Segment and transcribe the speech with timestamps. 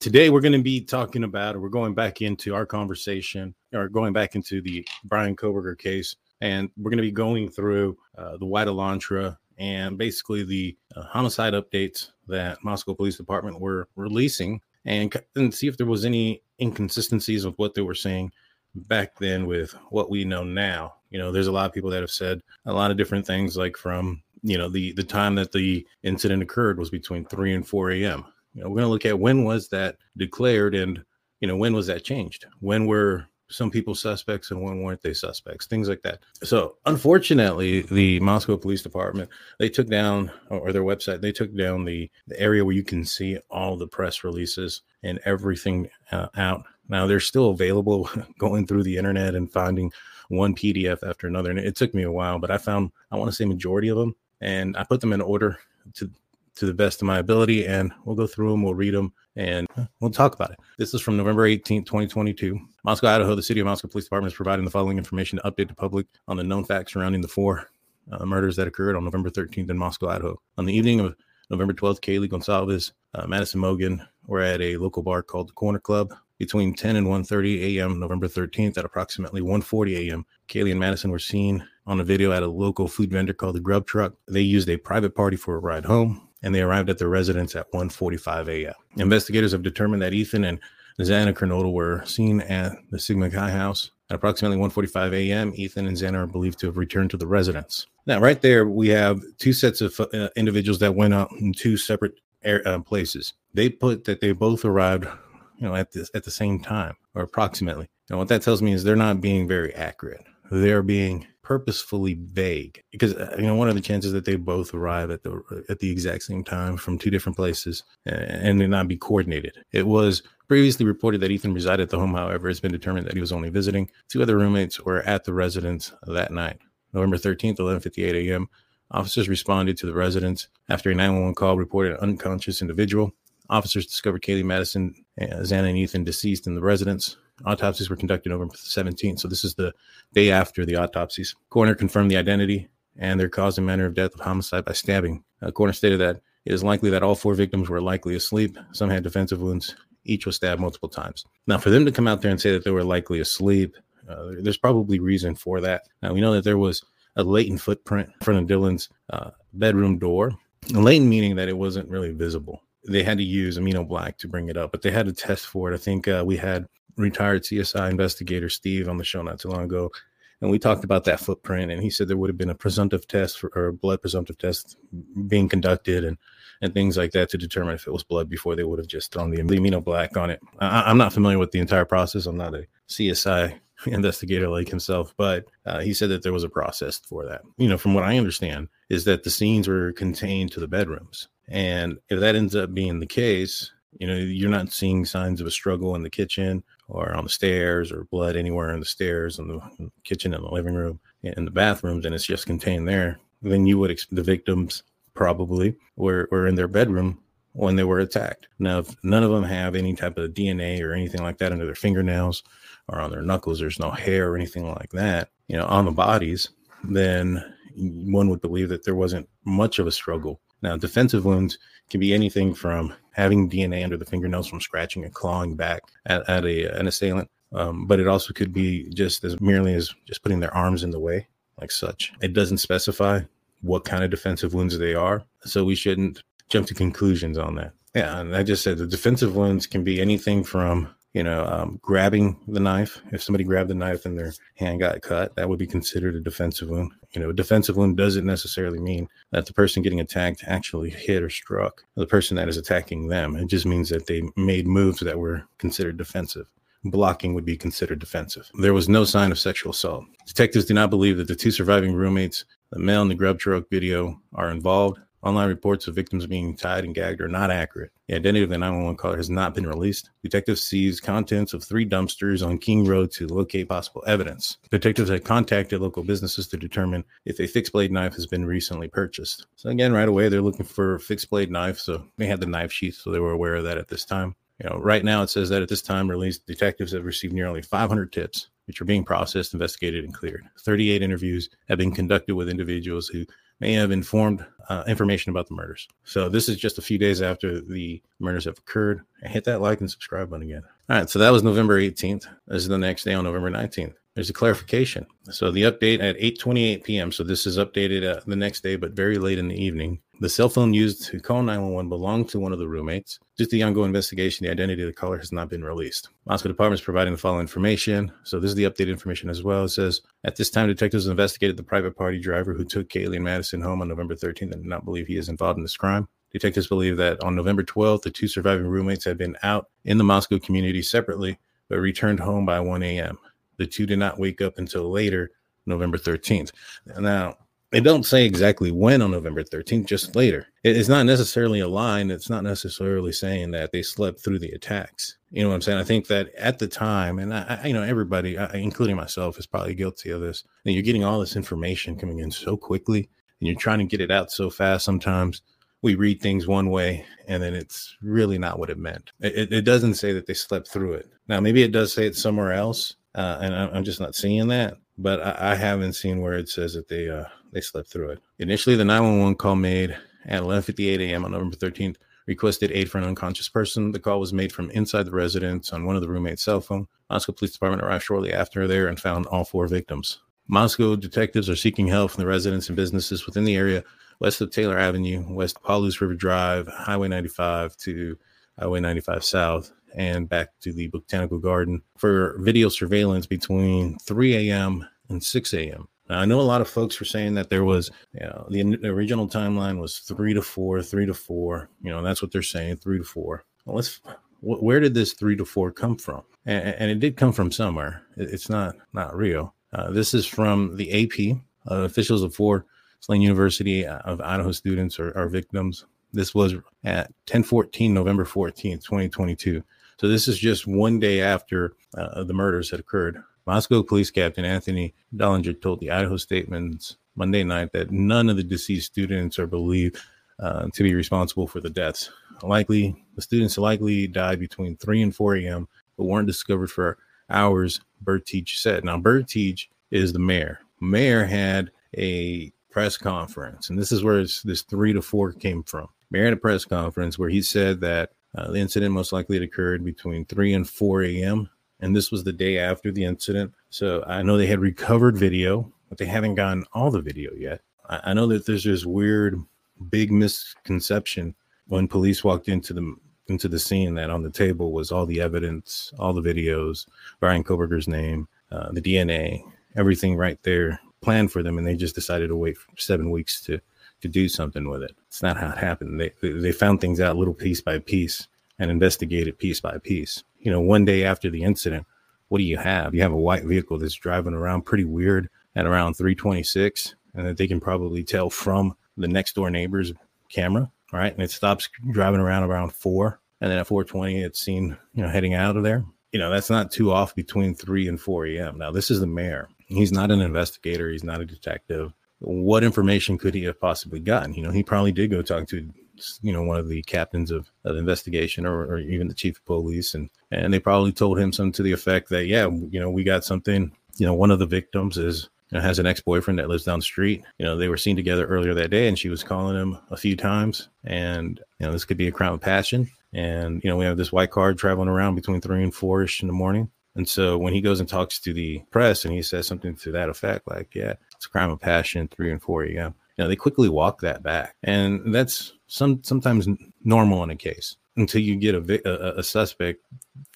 [0.00, 3.88] Today, we're going to be talking about, or we're going back into our conversation, or
[3.88, 8.36] going back into the Bryan Kohberger case, and we're going to be going through uh,
[8.36, 14.60] the White Elantra and basically the uh, homicide updates that Moscow Police Department were releasing,
[14.84, 18.30] and, and see if there was any inconsistencies with what they were saying
[18.76, 20.94] back then with what we know now.
[21.10, 23.56] You know, there's a lot of people that have said a lot of different things,
[23.56, 27.66] like from you know the the time that the incident occurred was between 3 and
[27.66, 28.24] 4 a.m
[28.54, 31.02] you know we're going to look at when was that declared and
[31.40, 32.46] you know when was that changed?
[32.60, 35.66] When were some people suspects and when weren't they suspects?
[35.66, 36.20] Things like that.
[36.42, 41.84] So unfortunately the moscow police department they took down or their website they took down
[41.84, 46.64] the, the area where you can see all the press releases and everything uh, out.
[46.88, 49.92] Now they're still available going through the internet and finding
[50.30, 53.30] one pdf after another and it took me a while but i found i want
[53.30, 55.58] to say majority of them and I put them in order
[55.94, 56.10] to
[56.58, 59.66] to the best of my ability, and we'll go through them, we'll read them, and
[60.00, 60.58] we'll talk about it.
[60.76, 62.58] This is from November 18th, 2022.
[62.84, 63.34] Moscow, Idaho.
[63.34, 66.06] The City of Moscow Police Department is providing the following information to update the public
[66.26, 67.70] on the known facts surrounding the four
[68.10, 70.40] uh, murders that occurred on November 13th in Moscow, Idaho.
[70.56, 71.14] On the evening of
[71.50, 75.78] November 12th, Kaylee Goncalves, uh, Madison Mogen were at a local bar called the Corner
[75.78, 77.98] Club between 10 and 1.30 a.m.
[77.98, 80.26] November 13th at approximately 1.40 a.m.
[80.48, 83.60] Kaylee and Madison were seen on a video at a local food vendor called the
[83.60, 84.14] Grub Truck.
[84.28, 87.56] They used a private party for a ride home, and they arrived at their residence
[87.56, 88.74] at 1:45 a.m.
[88.96, 90.60] Investigators have determined that Ethan and
[91.00, 95.52] Xana Kernodle were seen at the Sigma Chi house at approximately 1:45 a.m.
[95.54, 97.86] Ethan and Xana are believed to have returned to the residence.
[98.06, 101.76] Now, right there, we have two sets of uh, individuals that went out in two
[101.76, 103.34] separate air, uh, places.
[103.54, 105.06] They put that they both arrived,
[105.58, 107.88] you know, at this at the same time or approximately.
[108.08, 110.24] And what that tells me is they're not being very accurate.
[110.50, 114.74] They're being purposefully vague because uh, you know what are the chances that they both
[114.74, 118.86] arrive at the at the exact same time from two different places and, they not
[118.86, 119.54] be coordinated.
[119.72, 123.14] It was previously reported that ethan resided at the home however it's been determined that
[123.14, 126.58] he was only visiting two other roommates were at the residence that night.
[126.92, 128.50] November 13th 11:58 a.m
[128.90, 133.10] officers responded to the residence after a 911 call reported an unconscious individual.
[133.48, 138.54] Officers discovered kaylee madison xana and ethan deceased in the residence Autopsies were conducted November
[138.54, 139.20] 17th.
[139.20, 139.72] So this is the
[140.12, 141.34] day after the autopsies.
[141.50, 145.22] Coroner confirmed the identity and their cause and manner of death of homicide by stabbing.
[145.40, 148.58] Uh, coroner stated that it is likely that all four victims were likely asleep.
[148.72, 149.76] Some had defensive wounds.
[150.04, 151.24] Each was stabbed multiple times.
[151.46, 153.76] Now, for them to come out there and say that they were likely asleep,
[154.08, 155.82] uh, there's probably reason for that.
[156.02, 156.82] Now, we know that there was
[157.16, 160.32] a latent footprint in front of Dylan's uh, bedroom door.
[160.70, 162.62] Latent meaning that it wasn't really visible.
[162.88, 165.46] They had to use amido black to bring it up, but they had to test
[165.46, 165.74] for it.
[165.74, 166.66] I think uh, we had
[166.98, 169.90] retired CSI investigator Steve on the show not too long ago,
[170.40, 171.72] and we talked about that footprint.
[171.72, 174.38] And he said there would have been a presumptive test for, or a blood presumptive
[174.38, 174.76] test
[175.26, 176.18] being conducted, and
[176.60, 179.12] and things like that to determine if it was blood before they would have just
[179.12, 180.40] thrown the amido black on it.
[180.58, 182.26] I, am not familiar with the entire process.
[182.26, 186.48] I'm not a CSI investigator like himself, but uh, he said that there was a
[186.48, 187.42] process for that.
[187.58, 191.28] You know, from what I understand, is that the scenes were contained to the bedrooms.
[191.48, 195.46] And if that ends up being the case, you know, you're not seeing signs of
[195.46, 199.38] a struggle in the kitchen or on the stairs or blood anywhere in the stairs
[199.38, 202.88] in the, in kitchen and the living room and the bathrooms, and it's just contained
[202.88, 203.18] there.
[203.42, 204.82] Then you would expect the victims
[205.14, 207.20] probably were, were in their bedroom
[207.52, 208.48] when they were attacked.
[208.58, 211.66] Now, if none of them have any type of DNA or anything like that under
[211.66, 212.42] their fingernails
[212.88, 215.90] or on their knuckles, there's no hair or anything like that, you know, on the
[215.90, 216.50] bodies,
[216.84, 217.44] then
[217.74, 220.40] one would believe that there wasn't much of a struggle.
[220.62, 221.58] Now, defensive wounds
[221.90, 226.28] can be anything from having DNA under the fingernails from scratching and clawing back at,
[226.30, 230.22] at a, an assailant, um, but it also could be just as merely as just
[230.22, 231.26] putting their arms in the way,
[231.60, 232.12] like such.
[232.22, 233.20] It doesn't specify
[233.60, 237.72] what kind of defensive wounds they are, so we shouldn't jump to conclusions on that.
[237.94, 241.80] Yeah, and I just said the defensive wounds can be anything from you know, um,
[241.82, 243.02] grabbing the knife.
[243.10, 246.20] If somebody grabbed the knife and their hand got cut, that would be considered a
[246.20, 246.92] defensive wound.
[247.10, 251.24] You know, a defensive wound doesn't necessarily mean that the person getting attacked actually hit
[251.24, 253.34] or struck the person that is attacking them.
[253.34, 256.46] It just means that they made moves that were considered defensive.
[256.84, 258.48] Blocking would be considered defensive.
[258.60, 260.04] There was no sign of sexual assault.
[260.24, 263.68] Detectives do not believe that the two surviving roommates, the male in the grub truck
[263.70, 267.90] video, are involved Online reports of victims being tied and gagged are not accurate.
[268.06, 270.10] The identity of the 911 caller has not been released.
[270.22, 274.58] Detectives seized contents of three dumpsters on King Road to locate possible evidence.
[274.70, 278.88] Detectives had contacted local businesses to determine if a fixed blade knife has been recently
[278.88, 279.46] purchased.
[279.56, 281.78] So again, right away they're looking for a fixed blade knife.
[281.78, 284.36] So they had the knife sheath, so they were aware of that at this time.
[284.62, 287.62] You know, right now it says that at this time, released detectives have received nearly
[287.62, 290.44] 500 tips, which are being processed, investigated, and cleared.
[290.60, 293.24] 38 interviews have been conducted with individuals who
[293.60, 295.88] may have informed uh, information about the murders.
[296.04, 299.02] So this is just a few days after the murders have occurred.
[299.22, 300.62] Hit that like and subscribe button again.
[300.88, 302.26] All right, so that was November 18th.
[302.46, 303.94] This is the next day on November 19th.
[304.14, 305.06] There's a clarification.
[305.30, 307.12] So the update at 8:28 p.m.
[307.12, 310.00] So this is updated uh, the next day, but very late in the evening.
[310.20, 313.20] The cell phone used to call 911 belonged to one of the roommates.
[313.36, 316.08] Due to the ongoing investigation, the identity of the caller has not been released.
[316.26, 318.10] Moscow Department is providing the following information.
[318.24, 319.64] So this is the updated information as well.
[319.64, 323.24] It says at this time, detectives investigated the private party driver who took Kaylee and
[323.24, 326.08] Madison home on November 13th and did not believe he is involved in this crime.
[326.32, 330.04] Detectives believe that on November 12th, the two surviving roommates had been out in the
[330.04, 331.38] Moscow community separately,
[331.68, 333.18] but returned home by 1 a.m.
[333.56, 335.30] The two did not wake up until later,
[335.64, 336.50] November 13th.
[336.98, 337.36] Now,
[337.70, 340.46] they don't say exactly when on November 13th, just later.
[340.64, 342.10] It's not necessarily a line.
[342.10, 345.18] It's not necessarily saying that they slept through the attacks.
[345.30, 345.78] You know what I'm saying?
[345.78, 349.74] I think that at the time, and I, you know, everybody, including myself, is probably
[349.74, 350.44] guilty of this.
[350.64, 353.08] And you're getting all this information coming in so quickly,
[353.40, 354.86] and you're trying to get it out so fast.
[354.86, 355.42] Sometimes
[355.82, 359.12] we read things one way, and then it's really not what it meant.
[359.20, 361.10] It, it doesn't say that they slept through it.
[361.28, 364.78] Now, maybe it does say it somewhere else, uh, and I'm just not seeing that.
[364.96, 368.20] But I, I, haven't seen where it says that they uh, they slept through it.
[368.38, 369.96] Initially, the 911 call made
[370.26, 371.24] at 11:58 a.m.
[371.24, 371.96] on November 13th
[372.26, 373.90] requested aid for an unconscious person.
[373.92, 376.86] The call was made from inside the residence on one of the roommates' cell phone.
[377.08, 380.20] Moscow Police Department arrived shortly after there and found all four victims.
[380.46, 383.82] Moscow detectives are seeking help from the residents and businesses within the area
[384.20, 388.18] west of Taylor Avenue, west of Palouse River Drive, Highway 95 to
[388.58, 394.86] Highway 95 South, and back to the Botanical Garden for video surveillance between 3 a.m.
[395.08, 395.88] and 6 a.m.
[396.08, 398.88] Now, I know a lot of folks were saying that there was, you know, the
[398.88, 401.68] original timeline was three to four, three to four.
[401.82, 403.44] You know, that's what they're saying, three to four.
[403.64, 404.00] Well, let's.
[404.40, 406.22] Where did this three to four come from?
[406.46, 408.02] And, and it did come from somewhere.
[408.16, 409.54] It's not not real.
[409.72, 411.38] Uh, this is from the AP.
[411.70, 412.64] Uh, officials of four
[413.00, 415.84] Slane University uh, of Idaho students are, are victims.
[416.12, 419.62] This was at 1014 November 14th, 2022.
[420.00, 423.22] So this is just one day after uh, the murders had occurred.
[423.48, 426.78] Moscow Police Captain Anthony Dahlinger told the Idaho Statesman
[427.16, 429.96] Monday night that none of the deceased students are believed
[430.38, 432.10] uh, to be responsible for the deaths.
[432.42, 435.66] Likely, the students likely died between 3 and 4 a.m.,
[435.96, 436.98] but weren't discovered for
[437.30, 438.84] hours, Burtich said.
[438.84, 440.60] Now, Burtich is the mayor.
[440.82, 445.88] Mayor had a press conference, and this is where this 3 to 4 came from.
[446.10, 449.86] Mayor had a press conference where he said that uh, the incident most likely occurred
[449.86, 451.48] between 3 and 4 a.m.
[451.80, 453.54] And this was the day after the incident.
[453.70, 457.60] So I know they had recovered video, but they haven't gotten all the video yet.
[457.88, 459.40] I, I know that there's this weird,
[459.90, 461.34] big misconception
[461.68, 462.96] when police walked into the
[463.28, 466.86] into the scene that on the table was all the evidence, all the videos,
[467.20, 469.42] Bryan Kohberger's name, uh, the DNA,
[469.76, 473.60] everything right there planned for them, and they just decided to wait seven weeks to
[474.00, 474.92] to do something with it.
[475.08, 476.00] It's not how it happened.
[476.00, 478.28] They they found things out little piece by piece
[478.58, 480.24] and investigated piece by piece.
[480.38, 481.86] You know, one day after the incident,
[482.28, 482.94] what do you have?
[482.94, 487.36] You have a white vehicle that's driving around pretty weird at around 326, and that
[487.36, 489.92] they can probably tell from the next door neighbor's
[490.28, 491.12] camera, right?
[491.12, 495.08] And it stops driving around around four, and then at 420, it's seen, you know,
[495.08, 495.84] heading out of there.
[496.12, 498.58] You know, that's not too off between 3 and 4 a.m.
[498.58, 499.48] Now, this is the mayor.
[499.66, 500.90] He's not an investigator.
[500.90, 504.34] He's not a detective what information could he have possibly gotten?
[504.34, 505.70] You know, he probably did go talk to,
[506.22, 509.44] you know, one of the captains of, of investigation or, or even the chief of
[509.44, 512.90] police, and and they probably told him something to the effect that, yeah, you know,
[512.90, 513.72] we got something.
[513.96, 516.78] You know, one of the victims is you know, has an ex-boyfriend that lives down
[516.78, 517.22] the street.
[517.38, 519.96] You know, they were seen together earlier that day, and she was calling him a
[519.96, 520.68] few times.
[520.84, 522.90] And you know, this could be a crime of passion.
[523.12, 526.22] And you know, we have this white car traveling around between three and four ish
[526.22, 526.70] in the morning.
[526.94, 529.92] And so when he goes and talks to the press and he says something to
[529.92, 533.28] that effect, like, yeah, it's a crime of passion, three and four a.m., you know,
[533.28, 534.54] they quickly walk that back.
[534.62, 536.48] And that's some sometimes
[536.84, 539.80] normal in a case until you get a, a, a suspect.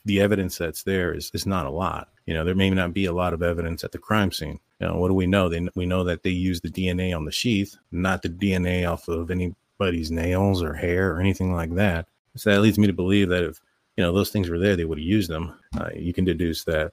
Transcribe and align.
The 0.04 0.20
evidence 0.20 0.58
that's 0.58 0.82
there 0.82 1.14
is, 1.14 1.30
is 1.32 1.46
not 1.46 1.66
a 1.66 1.70
lot. 1.70 2.08
You 2.26 2.34
know, 2.34 2.44
there 2.44 2.54
may 2.54 2.70
not 2.70 2.92
be 2.92 3.06
a 3.06 3.12
lot 3.12 3.32
of 3.32 3.42
evidence 3.42 3.84
at 3.84 3.92
the 3.92 3.98
crime 3.98 4.32
scene. 4.32 4.58
You 4.80 4.88
know, 4.88 4.96
what 4.96 5.08
do 5.08 5.14
we 5.14 5.26
know? 5.26 5.48
They, 5.48 5.66
we 5.74 5.86
know 5.86 6.04
that 6.04 6.22
they 6.22 6.30
use 6.30 6.60
the 6.60 6.70
DNA 6.70 7.16
on 7.16 7.24
the 7.24 7.32
sheath, 7.32 7.76
not 7.92 8.22
the 8.22 8.28
DNA 8.28 8.88
off 8.90 9.08
of 9.08 9.30
anybody's 9.30 10.10
nails 10.10 10.62
or 10.62 10.74
hair 10.74 11.12
or 11.12 11.20
anything 11.20 11.54
like 11.54 11.74
that. 11.76 12.06
So 12.36 12.50
that 12.50 12.60
leads 12.60 12.78
me 12.78 12.86
to 12.86 12.92
believe 12.92 13.28
that 13.28 13.44
if 13.44 13.60
you 13.96 14.02
know 14.02 14.12
those 14.12 14.30
things 14.30 14.48
were 14.48 14.58
there 14.58 14.74
they 14.76 14.84
would 14.84 14.98
have 14.98 15.06
used 15.06 15.30
them 15.30 15.54
uh, 15.78 15.90
you 15.94 16.12
can 16.12 16.24
deduce 16.24 16.64
that 16.64 16.92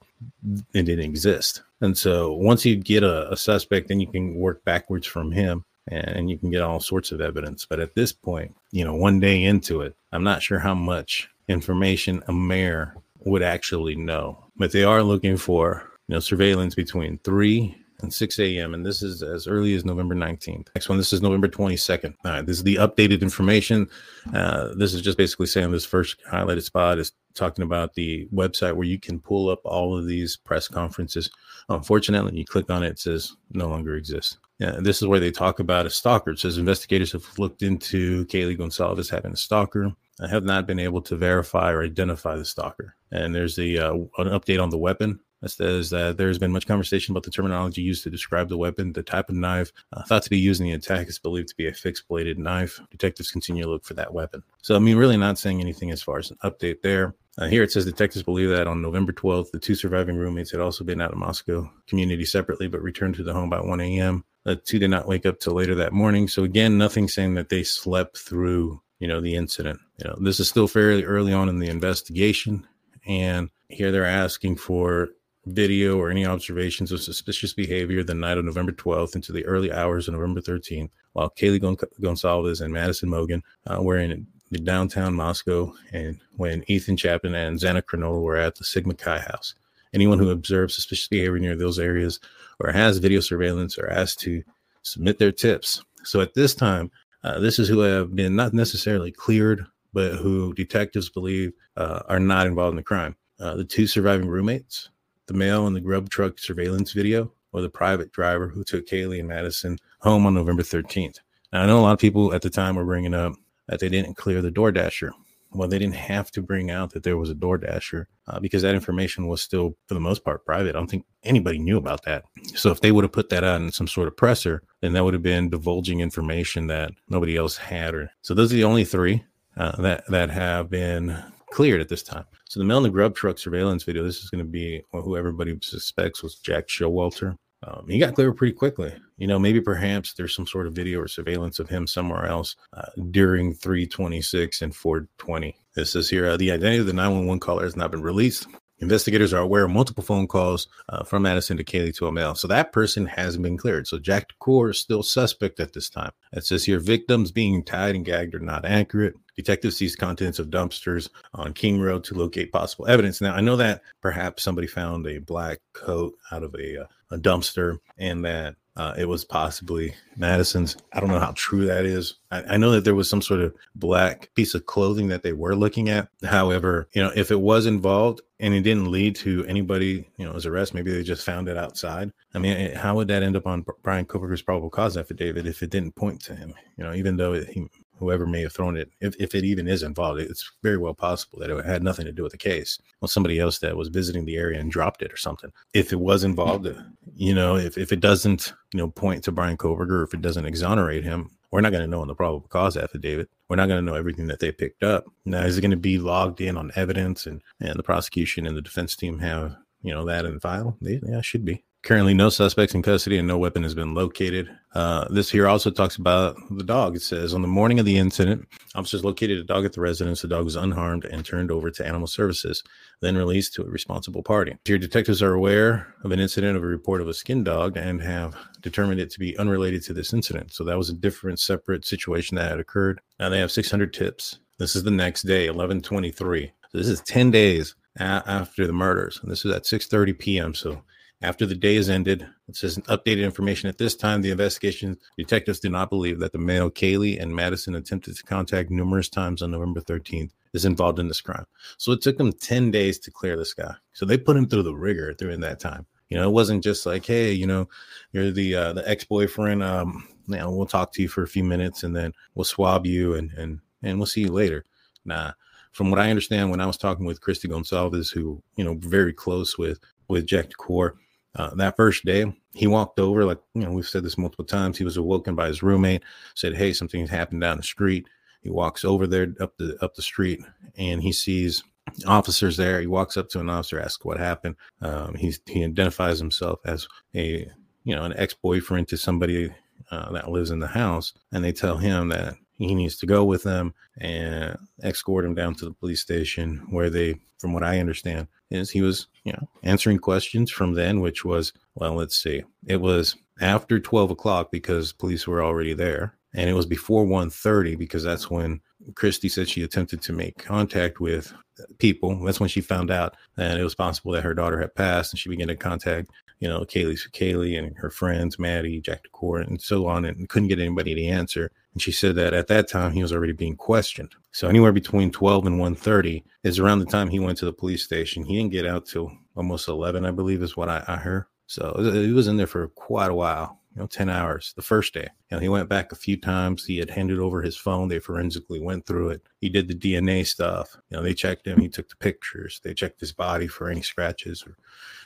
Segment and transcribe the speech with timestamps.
[0.74, 4.64] it didn't exist and so once you get a, a, suspect then you can work
[4.66, 8.56] backwards from him and you can get all sorts of evidence but at this point
[8.72, 13.44] you know one day into it i'm not sure how much information a mayor would
[13.44, 18.74] actually know but they are looking for you know surveillance between 3 and 6 a.m.
[18.74, 20.68] And this is as early as November 19th.
[20.74, 22.16] Next one, this is November 22nd.
[22.26, 23.90] All right, this is the updated information.
[24.34, 28.76] Uh, this is just basically saying this first highlighted spot is talking about the website
[28.76, 31.30] where you can pull up all of these press conferences.
[31.70, 34.38] Unfortunately, you click on it, it says no longer exists.
[34.60, 36.32] Yeah, this is where they talk about a stalker.
[36.32, 39.94] It says investigators have looked into Kaylee Goncalves having a stalker.
[40.22, 42.96] I have not been able to verify or identify the stalker.
[43.12, 46.68] And there's the uh, an update on the weapon that says that there's been much
[46.68, 48.94] conversation about the terminology used to describe the weapon.
[48.94, 51.56] The type of knife uh, thought to be used in the attack is believed to
[51.56, 52.80] be a fixed bladed knife.
[52.92, 54.44] Detectives continue to look for that weapon.
[54.62, 57.16] So, I mean, really not saying anything as far as an update there.
[57.38, 60.60] Uh, here it says detectives believe that on November 12th, the two surviving roommates had
[60.60, 64.26] also been out of Moscow community separately, but returned to the home by 1 a.m.
[64.44, 66.28] The two did not wake up till later that morning.
[66.28, 69.80] So again, nothing saying that they slept through, you know, the incident.
[69.98, 72.68] You know, this is still fairly early on in the investigation,
[73.08, 75.10] and here they're asking for
[75.54, 79.72] video or any observations of suspicious behavior the night of November 12th into the early
[79.72, 84.60] hours of November 13th, while Kaylee Gon- Goncalves and Madison Mogen uh, were in the
[84.60, 89.54] downtown Moscow, and when Ethan Chapin and Xana Kernodle were at the Sigma Chi house.
[89.94, 92.20] Anyone who observes suspicious behavior near those areas
[92.60, 94.44] or has video surveillance are asked to
[94.84, 95.84] submit their tips.
[96.04, 96.92] So at this time,
[97.24, 102.20] uh, this is who have been not necessarily cleared, but who detectives believe uh, are
[102.20, 103.16] not involved in the crime.
[103.40, 104.90] Uh, the two surviving roommates,
[105.30, 109.20] the male in the grub truck surveillance video, or the private driver who took Kaylee
[109.20, 111.20] and Madison home on November 13th.
[111.54, 113.34] Now, I know a lot of people at the time were bringing up
[113.68, 115.14] that they didn't clear the door dasher.
[115.52, 118.76] well, they didn't have to bring out that there was a DoorDasher uh, because that
[118.76, 120.70] information was still, for the most part, private.
[120.76, 122.26] I don't think anybody knew about that.
[122.56, 125.04] So if they would have put that out in some sort of presser, then that
[125.04, 127.96] would have been divulging information that nobody else had.
[127.96, 129.24] Or so those are the only three
[129.58, 131.18] uh, that that have been
[131.52, 132.26] cleared at this time.
[132.48, 135.18] So the Mel in the Grub Truck surveillance video, this is going to be who
[135.18, 137.36] everybody suspects was Jack Showalter.
[137.64, 138.94] Um, he got clear pretty quickly.
[139.18, 142.56] You know, maybe perhaps there's some sort of video or surveillance of him somewhere else
[142.74, 145.56] uh, during 326 and 420.
[145.76, 146.30] This is here.
[146.30, 148.48] Uh, the identity of the 911 caller has not been released.
[148.82, 152.34] Investigators are aware of multiple phone calls uh, from Madison to Kaylee to a male.
[152.34, 153.88] So that person has been cleared.
[153.88, 156.12] So Jack DuCoeur is still suspect at this time.
[156.32, 159.16] It says here victims being tied and gagged are not accurate.
[159.40, 163.22] Detectives seized contents of dumpsters on King Road to locate possible evidence.
[163.22, 167.18] Now, I know that perhaps somebody found a black coat out of a, uh, a
[167.18, 170.76] dumpster and that uh, it was possibly Madison's.
[170.92, 172.16] I don't know how true that is.
[172.32, 175.32] I, I, know that there was some sort of black piece of clothing that they
[175.32, 176.10] were looking at.
[176.24, 180.34] However, you know, if it was involved and it didn't lead to anybody, you know,
[180.34, 182.12] as arrest, maybe they just found it outside.
[182.34, 185.64] I mean, eh, how would that end up on Bryan Kohberger's probable cause affidavit if
[185.64, 186.54] it didn't point to him?
[186.78, 189.68] You know, even though it, he whoever may have thrown it, if, if it even
[189.68, 192.80] is involved, it's very well possible that it had nothing to do with the case.
[193.02, 195.52] Well, somebody else that was visiting the area and dropped it or something.
[195.74, 196.90] If it was involved, mm-hmm.
[197.16, 200.46] you know, if, if it doesn't, you know, point to Bryan Kohberger, if it doesn't
[200.46, 203.30] exonerate him, we're not going to know in the probable cause affidavit.
[203.48, 205.06] We're not going to know everything that they picked up.
[205.26, 208.56] Now, is it going to be logged in on evidence and, and the prosecution and
[208.56, 210.78] the defense team have, you know, that in file?
[210.82, 211.64] Yeah, should be.
[211.82, 214.50] Currently, no suspects in custody and no weapon has been located.
[214.76, 216.98] Uh, this here also talks about the dog.
[216.98, 220.22] It says on the morning of the incident, officers located a dog at the residence.
[220.22, 222.64] The dog was unharmed and turned over to animal services,
[223.00, 224.58] then released to a responsible party.
[224.66, 228.02] Here, detectives are aware of an incident of a report of a skin dog and
[228.02, 230.52] have determined it to be unrelated to this incident.
[230.52, 233.00] So that was a different, separate situation that had occurred.
[233.22, 234.40] Now they have 600 tips.
[234.58, 236.52] This is the next day, 1123.
[236.72, 239.20] So this is 10 days a- after the murders.
[239.24, 240.54] And this is at 6:30 p.m.
[240.54, 240.82] So
[241.22, 243.68] after the day is ended, it says updated information.
[243.68, 247.76] At this time, the investigation detectives do not believe that the male Kaylee and Madison
[247.76, 251.46] attempted to contact numerous times on November 13th is involved in this crime.
[251.78, 253.76] So it took them 10 days to clear this guy.
[253.92, 255.86] So they put him through the rigor during that time.
[256.08, 257.68] You know, it wasn't just like, hey, you know,
[258.14, 259.62] you're the uh, the ex boyfriend.
[259.62, 262.86] Um, you know, we'll talk to you for a few minutes and then we'll swab
[262.86, 264.66] you and and and we'll see you later.
[265.06, 265.34] Nah,
[265.72, 269.14] from what I understand, when I was talking with Christy Goncalves, who you know very
[269.14, 270.94] close with with Jack DuCoeur,
[271.36, 274.78] uh, that first day, he walked over, like, you know, we've said this multiple times.
[274.78, 276.04] He was awoken by his roommate,
[276.36, 278.08] said, Hey, something's happened down the street.
[278.42, 280.42] He walks over there up the up the street
[280.78, 281.64] and he sees
[282.08, 282.80] officers there.
[282.80, 284.56] He walks up to an officer, asks what happened.
[284.82, 287.50] Um, he's he identifies himself as a
[287.84, 289.54] you know an ex boyfriend to somebody
[289.92, 293.24] uh, that lives in the house, and they tell him that he needs to go
[293.24, 297.80] with them and escort him down to the police station where they from what i
[297.80, 302.44] understand is he was you know answering questions from then which was well let's see.
[302.68, 306.16] It was after 12 o'clock because police were already there.
[306.36, 308.62] And it was before 1.30 because that's when
[308.96, 311.34] christy said she attempted to make contact with
[311.80, 312.24] people.
[312.24, 315.20] That's when she found out that it was possible that her daughter had passed and
[315.20, 319.62] she began to contact you know, Kaylee, Kaylee and her friends, Maddie, Jack DuCoeur, and
[319.62, 321.52] so on, and couldn't get anybody to answer.
[321.74, 324.16] And she said that at that time he was already being questioned.
[324.32, 327.84] So anywhere between 12 and 1.30 is around the time he went to the police
[327.84, 328.24] station.
[328.24, 331.26] He didn't get out till almost 11, I believe is what I, I heard.
[331.48, 334.94] So he was in there for quite a while you know, 10 hours the first
[334.94, 335.08] day.
[335.30, 336.66] You know, he went back a few times.
[336.66, 337.88] He had handed over his phone.
[337.88, 339.22] They forensically went through it.
[339.42, 340.76] He did the DNA stuff.
[340.90, 341.60] You know, they checked him.
[341.60, 342.60] He took the pictures.
[342.64, 344.58] They checked his body for any scratches or,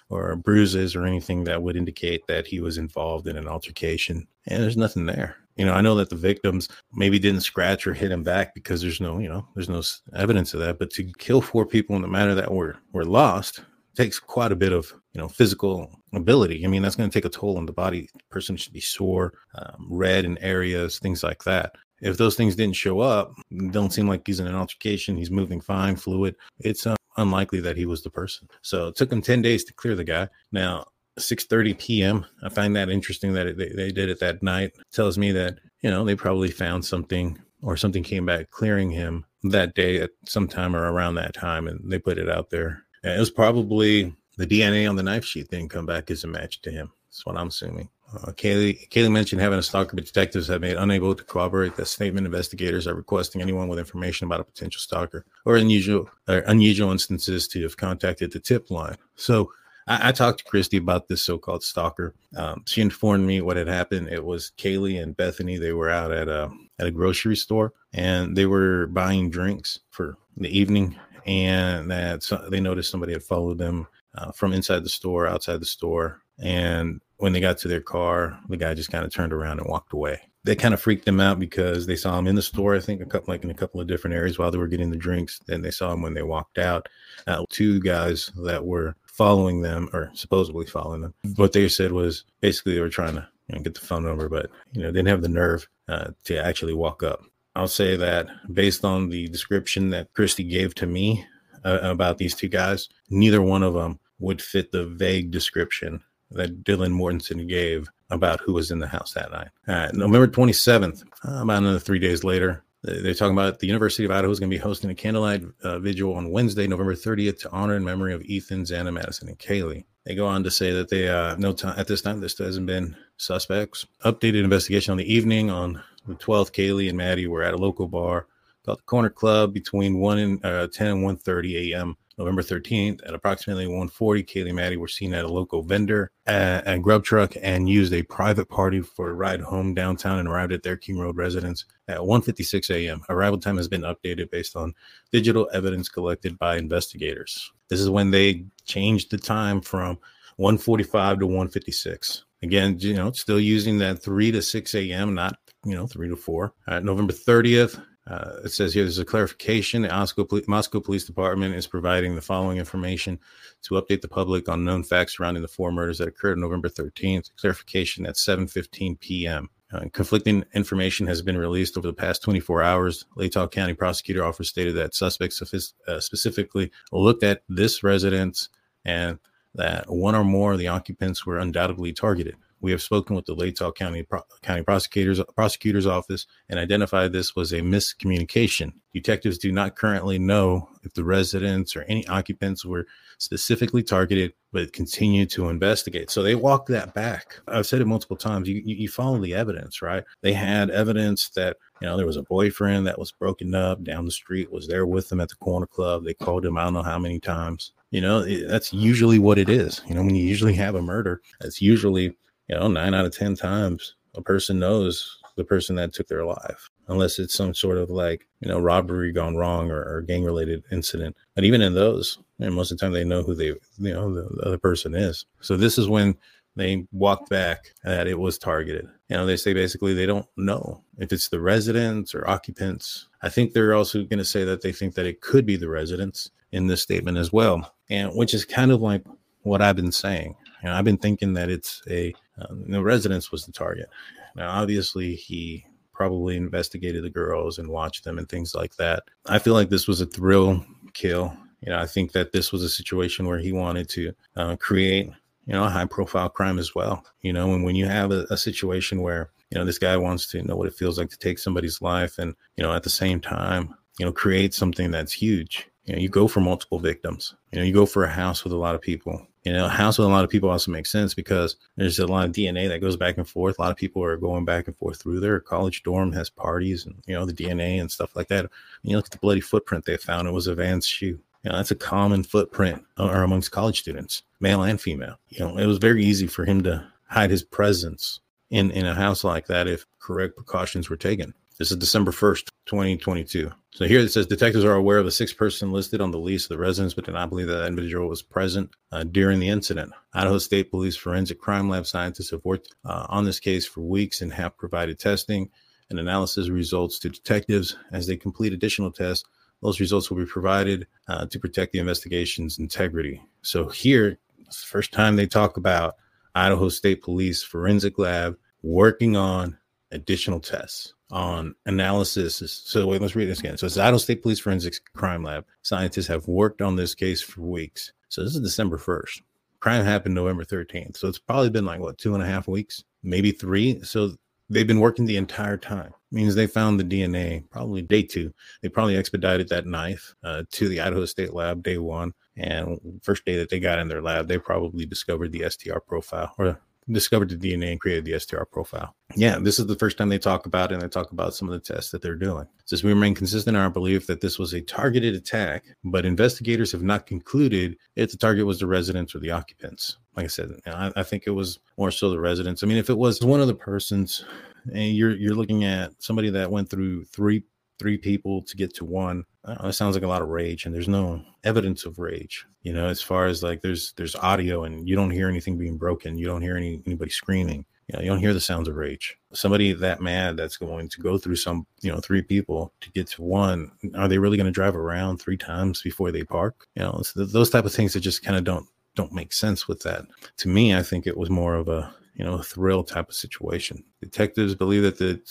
[0.10, 4.28] or bruises or anything that would indicate that he was involved in an altercation.
[4.48, 5.36] And there's nothing there.
[5.56, 8.82] You know, I know that the victims maybe didn't scratch or hit him back because
[8.82, 9.84] there's no, you know, there's no
[10.16, 10.80] evidence of that.
[10.80, 13.62] But to kill four people in the manner that were were lost
[13.96, 16.66] takes quite a bit of you know physical ability.
[16.66, 18.10] I mean that's going to take a toll on the body.
[18.14, 21.74] The person should be sore um, red in areas things like that.
[22.02, 23.34] If those things didn't show up
[23.72, 27.78] don't seem like he's in an altercation he's moving fine fluid it's uh, unlikely that
[27.78, 28.48] he was the person.
[28.62, 30.28] So it took him 10 days to clear the guy.
[30.52, 30.86] Now
[31.20, 32.26] 6:30 p.m.
[32.42, 34.72] I find that interesting that they, they did it that night.
[34.76, 38.92] It tells me that you know they probably found something or something came back clearing
[38.92, 42.50] him that day at some time or around that time, and they put it out
[42.50, 46.28] there it was probably the DNA on the knife sheet didn't come back as a
[46.28, 46.92] match to him.
[47.10, 47.90] That's what I'm assuming.
[48.14, 51.88] Uh, Kaylee, Kaylee mentioned having a stalker, but detectives have made unable to corroborate that
[51.88, 52.28] statement.
[52.28, 57.48] Investigators are requesting anyone with information about a potential stalker or unusual or unusual instances
[57.50, 58.98] to have contacted the tip line.
[59.16, 59.52] So
[59.88, 62.14] I, I talked to Christy about this so-called stalker.
[62.38, 64.10] Um, she informed me what had happened.
[64.10, 65.58] It was Kaylee and Bethany.
[65.58, 70.18] They were out at a at a grocery store and they were buying drinks for
[70.38, 70.96] the evening
[71.26, 75.66] and that they noticed somebody had followed them uh, from inside the store, outside the
[75.66, 76.22] store.
[76.40, 79.70] And when they got to their car, the guy just kind of turned around and
[79.70, 80.22] walked away.
[80.46, 83.02] They kind of freaked them out because they saw him in the store, I think,
[83.02, 85.40] a couple like in a couple of different areas while they were getting the drinks.
[85.48, 86.90] Then they saw him when they walked out.
[87.28, 91.14] Uh, two guys that were following them or supposedly following them.
[91.36, 94.28] What they said was basically they were trying to you know, get the phone number,
[94.28, 97.22] but you know didn't have the nerve uh, to actually walk up.
[97.56, 101.26] I'll say that based on the description that Christy gave to me
[101.64, 106.64] uh, about these two guys, neither one of them would fit the vague description that
[106.64, 109.50] Dylan Mortensen gave about who was in the house that night.
[109.68, 114.12] Uh, November 27th, uh, about another three days later, they're talking about the University of
[114.12, 117.52] Idaho is going to be hosting a candlelight uh, vigil on Wednesday, November 30th, to
[117.52, 119.86] honor and memory of Ethan, Xana, Madison, and Kaylee.
[120.06, 122.46] They go on to say that they uh, no time at this time there still
[122.46, 123.86] hasn't been suspects.
[124.04, 127.88] Updated investigation on the evening on the 12th, Kaylee and Maddie were at a local
[127.88, 128.28] bar
[128.66, 131.98] called the Corner Club between 1 and uh, 10 and 1.30 a.m.
[132.18, 136.66] November 13th at approximately 1.40, Kaylee and Maddie were seen at a local vendor at,
[136.68, 140.54] at Grub Truck and used a private party for a ride home downtown and arrived
[140.54, 143.02] at their King Road residence at 1.56 a.m.
[143.10, 144.74] Arrival time has been updated based on
[145.12, 147.52] digital evidence collected by investigators.
[147.70, 149.98] This is when they changed the time from
[150.38, 152.26] 145 to 156.
[152.44, 156.16] Again, you know, still using that 3 to 6 a.m., not you know, three to
[156.16, 156.54] four.
[156.68, 159.84] Uh, November 30th, uh, it says here there's a clarification.
[159.84, 163.18] The Moscow, Moscow Police Department is providing the following information
[163.64, 166.70] to update the public on known facts surrounding the four murders that occurred on November
[166.70, 167.30] 13th.
[167.38, 169.50] Clarification at 7:15 p.m.
[169.72, 173.06] Uh, conflicting information has been released over the past 24 hours.
[173.18, 175.42] Latah County prosecutor office stated that suspects
[175.88, 178.50] uh, specifically looked at this residence
[178.86, 179.18] and
[179.56, 182.36] that one or more of the occupants were undoubtedly targeted.
[182.64, 187.36] We have spoken with the Latah County Pro- County Prosecutors Prosecutor's Office and identified this
[187.36, 188.72] was a miscommunication.
[188.94, 194.72] Detectives do not currently know if the residents or any occupants were specifically targeted, but
[194.72, 196.10] continue to investigate.
[196.10, 197.38] So they walk that back.
[197.50, 198.48] I've said it multiple times.
[198.48, 200.06] You, you, you follow the evidence, right?
[200.22, 204.06] They had evidence that you know there was a boyfriend that was broken up down
[204.06, 206.06] the street, was there with them at the corner club.
[206.06, 207.74] They called him I don't know how many times.
[207.92, 209.82] You know, that's usually what it is.
[209.86, 212.16] You know, when you usually have a murder, that's usually
[212.48, 216.26] you know, nine out of 10 times a person knows the person that took their
[216.26, 220.24] life, unless it's some sort of like, you know, robbery gone wrong or, or gang
[220.24, 221.16] related incident.
[221.36, 224.14] But even in those, and most of the time they know who they, you know,
[224.14, 225.26] the, the other person is.
[225.42, 226.16] So this is when
[226.56, 228.88] they walk back that it was targeted.
[229.10, 233.08] You know, they say basically they don't know if it's the residents or occupants.
[233.24, 235.70] I think they're also going to say that they think that it could be the
[235.70, 237.74] residents in this statement as well.
[237.90, 239.04] And which is kind of like
[239.42, 240.36] what I've been saying.
[240.62, 243.90] You know, I've been thinking that it's a um, the residence was the target.
[244.36, 249.04] Now, obviously, he probably investigated the girls and watched them and things like that.
[249.28, 251.36] I feel like this was a thrill kill.
[251.62, 255.08] You know, I think that this was a situation where he wanted to uh, create,
[255.46, 257.06] you know, a high profile crime as well.
[257.22, 260.28] You know, and when you have a, a situation where, you know, this guy wants
[260.32, 262.90] to know what it feels like to take somebody's life and, you know, at the
[262.90, 265.70] same time, you know, create something that's huge.
[265.86, 267.36] You know, you go for multiple victims.
[267.52, 269.98] You know, you go for a house with a lot of people You know, house
[269.98, 272.80] with a lot of people also makes sense because there's a lot of DNA that
[272.80, 273.60] goes back and forth.
[273.60, 275.40] A lot of people are going back and forth through there.
[275.42, 278.50] College dorm has parties and, you know, the DNA and stuff like that.
[278.84, 281.20] you look at the bloody footprint they found, it was a Vans shoe.
[281.44, 285.18] You know, that's a common footprint or amongst college students, male and female.
[285.28, 288.96] You know, it was very easy for him to hide his presence in, in a
[288.96, 291.34] house like that if correct precautions were taken.
[291.60, 293.52] This is December 1st, 2022.
[293.76, 296.46] So here it says detectives are aware of the sixth person listed on the lease
[296.46, 299.50] of the residence, but did not believe that, that individual was present uh, during the
[299.50, 299.92] incident.
[300.14, 304.22] Idaho State Police forensic crime lab scientists have worked uh, on this case for weeks
[304.22, 305.50] and have provided testing
[305.90, 307.76] and analysis results to detectives.
[307.92, 309.28] As they complete additional tests,
[309.64, 313.24] those results will be provided uh, to protect the investigation's integrity.
[313.42, 314.20] So here,
[314.54, 315.96] first time they talk about
[316.36, 319.58] Idaho State Police forensic lab working on
[319.92, 322.42] additional tests on analysis.
[322.66, 323.58] So wait, let's read this again.
[323.58, 325.46] So it's Idaho State Police Forensics Crime Lab.
[325.62, 327.94] Scientists have worked on this case for weeks.
[328.10, 329.22] So this is December 1st.
[329.60, 330.98] Crime happened November 13th.
[330.98, 333.82] So it's probably been like what, two and a half weeks, maybe three.
[333.84, 334.14] So
[334.50, 335.94] they've been working the entire time.
[336.12, 338.34] Means they found the DNA probably day two.
[338.62, 342.12] They probably expedited that knife uh, to the Idaho State lab day one.
[342.36, 346.34] And first day that they got in their lab, they probably discovered the STR profile
[346.40, 348.96] or discovered the DNA and created the STR profile.
[349.16, 351.48] Yeah, this is the first time they talk about it and they talk about some
[351.48, 352.48] of the tests that they're doing.
[352.60, 356.06] It says we remain consistent in our belief that this was a targeted attack, but
[356.06, 359.98] investigators have not concluded if the target was the residents or the occupants.
[360.16, 362.64] Like I said, I, I think it was more so the residents.
[362.64, 364.26] I mean, if it was one of the persons,
[364.72, 367.44] and you're you're looking at somebody that went through three
[367.80, 369.26] three people to get to one.
[369.46, 372.46] Know, it sounds like a lot of rage, and there's no evidence of rage.
[372.62, 375.78] You know, as far as like there's there's audio, and you don't hear anything being
[375.78, 376.18] broken.
[376.18, 377.66] You don't hear any anybody screaming.
[377.88, 379.18] You know, you don't hear the sounds of rage.
[379.34, 383.08] Somebody that mad that's going to go through some, you know, three people to get
[383.08, 383.72] to one.
[383.96, 386.66] Are they really going to drive around three times before they park?
[386.76, 389.82] You know, those type of things that just kind of don't don't make sense with
[389.82, 390.06] that.
[390.38, 393.84] To me, I think it was more of a you know, thrill type of situation.
[394.02, 395.22] Detectives believe that the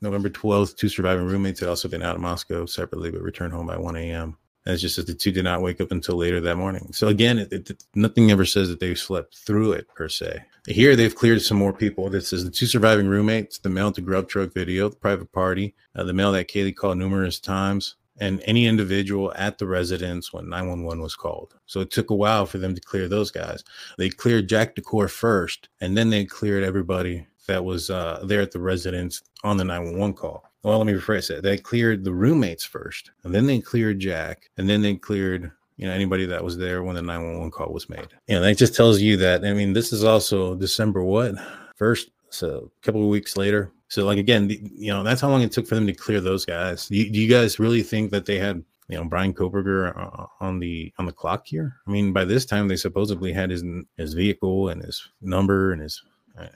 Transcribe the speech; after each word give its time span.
November 0.00 0.30
12th, 0.30 0.76
two 0.76 0.88
surviving 0.88 1.26
roommates 1.26 1.60
had 1.60 1.68
also 1.68 1.88
been 1.88 2.02
out 2.02 2.14
of 2.14 2.22
Moscow 2.22 2.66
separately, 2.66 3.10
but 3.10 3.22
returned 3.22 3.52
home 3.52 3.66
by 3.66 3.76
1 3.76 3.96
a.m. 3.96 4.36
And 4.66 4.74
it's 4.74 4.82
just 4.82 4.96
that 4.96 5.06
the 5.06 5.14
two 5.14 5.32
did 5.32 5.44
not 5.44 5.62
wake 5.62 5.80
up 5.80 5.90
until 5.90 6.16
later 6.16 6.40
that 6.40 6.56
morning. 6.56 6.90
So 6.92 7.08
again, 7.08 7.38
it, 7.38 7.52
it, 7.52 7.84
nothing 7.94 8.30
ever 8.30 8.44
says 8.44 8.68
that 8.68 8.78
they 8.78 8.94
slept 8.94 9.38
through 9.38 9.72
it 9.72 9.88
per 9.94 10.08
se. 10.08 10.44
Here 10.66 10.94
they've 10.96 11.14
cleared 11.14 11.40
some 11.40 11.56
more 11.56 11.72
people. 11.72 12.10
This 12.10 12.32
is 12.32 12.44
the 12.44 12.50
two 12.50 12.66
surviving 12.66 13.08
roommates, 13.08 13.58
the 13.58 13.70
male 13.70 13.92
to 13.92 14.02
grub 14.02 14.28
truck 14.28 14.52
video, 14.52 14.90
the 14.90 14.96
private 14.96 15.32
party, 15.32 15.74
uh, 15.96 16.04
the 16.04 16.12
male 16.12 16.32
that 16.32 16.48
Kaylee 16.48 16.76
called 16.76 16.98
numerous 16.98 17.40
times, 17.40 17.96
and 18.20 18.42
any 18.44 18.66
individual 18.66 19.32
at 19.36 19.58
the 19.58 19.66
residence 19.66 20.32
when 20.32 20.48
911 20.48 21.02
was 21.02 21.16
called. 21.16 21.54
So 21.66 21.80
it 21.80 21.90
took 21.90 22.10
a 22.10 22.14
while 22.14 22.46
for 22.46 22.58
them 22.58 22.74
to 22.74 22.80
clear 22.80 23.08
those 23.08 23.30
guys. 23.30 23.64
They 23.98 24.10
cleared 24.10 24.48
Jack 24.48 24.76
DuCoeur 24.76 25.10
first, 25.10 25.68
and 25.80 25.96
then 25.96 26.10
they 26.10 26.24
cleared 26.26 26.62
everybody 26.62 27.26
that 27.46 27.64
was 27.64 27.90
uh, 27.90 28.22
there 28.24 28.42
at 28.42 28.52
the 28.52 28.60
residence 28.60 29.22
on 29.42 29.56
the 29.56 29.64
911 29.64 30.14
call. 30.14 30.44
Well, 30.62 30.76
let 30.76 30.86
me 30.86 30.92
rephrase 30.92 31.30
it. 31.30 31.42
They 31.42 31.56
cleared 31.56 32.04
the 32.04 32.12
roommates 32.12 32.64
first, 32.64 33.10
and 33.24 33.34
then 33.34 33.46
they 33.46 33.60
cleared 33.60 33.98
Jack, 33.98 34.50
and 34.58 34.68
then 34.68 34.82
they 34.82 34.94
cleared 34.94 35.50
you 35.78 35.86
know 35.86 35.94
anybody 35.94 36.26
that 36.26 36.44
was 36.44 36.58
there 36.58 36.82
when 36.82 36.96
the 36.96 37.02
911 37.02 37.50
call 37.50 37.72
was 37.72 37.88
made. 37.88 38.08
Know, 38.28 38.42
that 38.42 38.58
just 38.58 38.76
tells 38.76 39.00
you 39.00 39.16
that. 39.16 39.46
I 39.46 39.54
mean, 39.54 39.72
this 39.72 39.94
is 39.94 40.04
also 40.04 40.54
December 40.54 41.02
what 41.02 41.36
first, 41.74 42.10
so 42.28 42.70
a 42.82 42.84
couple 42.84 43.02
of 43.02 43.08
weeks 43.08 43.38
later, 43.38 43.72
so 43.90 44.04
like 44.04 44.18
again, 44.18 44.48
you 44.48 44.92
know, 44.92 45.02
that's 45.02 45.20
how 45.20 45.28
long 45.28 45.42
it 45.42 45.50
took 45.50 45.66
for 45.66 45.74
them 45.74 45.86
to 45.88 45.92
clear 45.92 46.20
those 46.20 46.46
guys. 46.46 46.86
Do 46.86 46.96
you, 46.96 47.10
do 47.10 47.18
you 47.18 47.28
guys 47.28 47.58
really 47.58 47.82
think 47.82 48.12
that 48.12 48.24
they 48.24 48.38
had 48.38 48.64
you 48.88 48.96
know 48.96 49.04
Bryan 49.04 49.34
Kohberger 49.34 49.96
uh, 49.96 50.26
on 50.40 50.60
the 50.60 50.92
on 50.98 51.06
the 51.06 51.12
clock 51.12 51.48
here? 51.48 51.74
I 51.86 51.90
mean, 51.90 52.12
by 52.12 52.24
this 52.24 52.46
time 52.46 52.68
they 52.68 52.76
supposedly 52.76 53.32
had 53.32 53.50
his 53.50 53.64
his 53.96 54.14
vehicle 54.14 54.68
and 54.68 54.80
his 54.80 55.08
number 55.20 55.72
and 55.72 55.82
his 55.82 56.02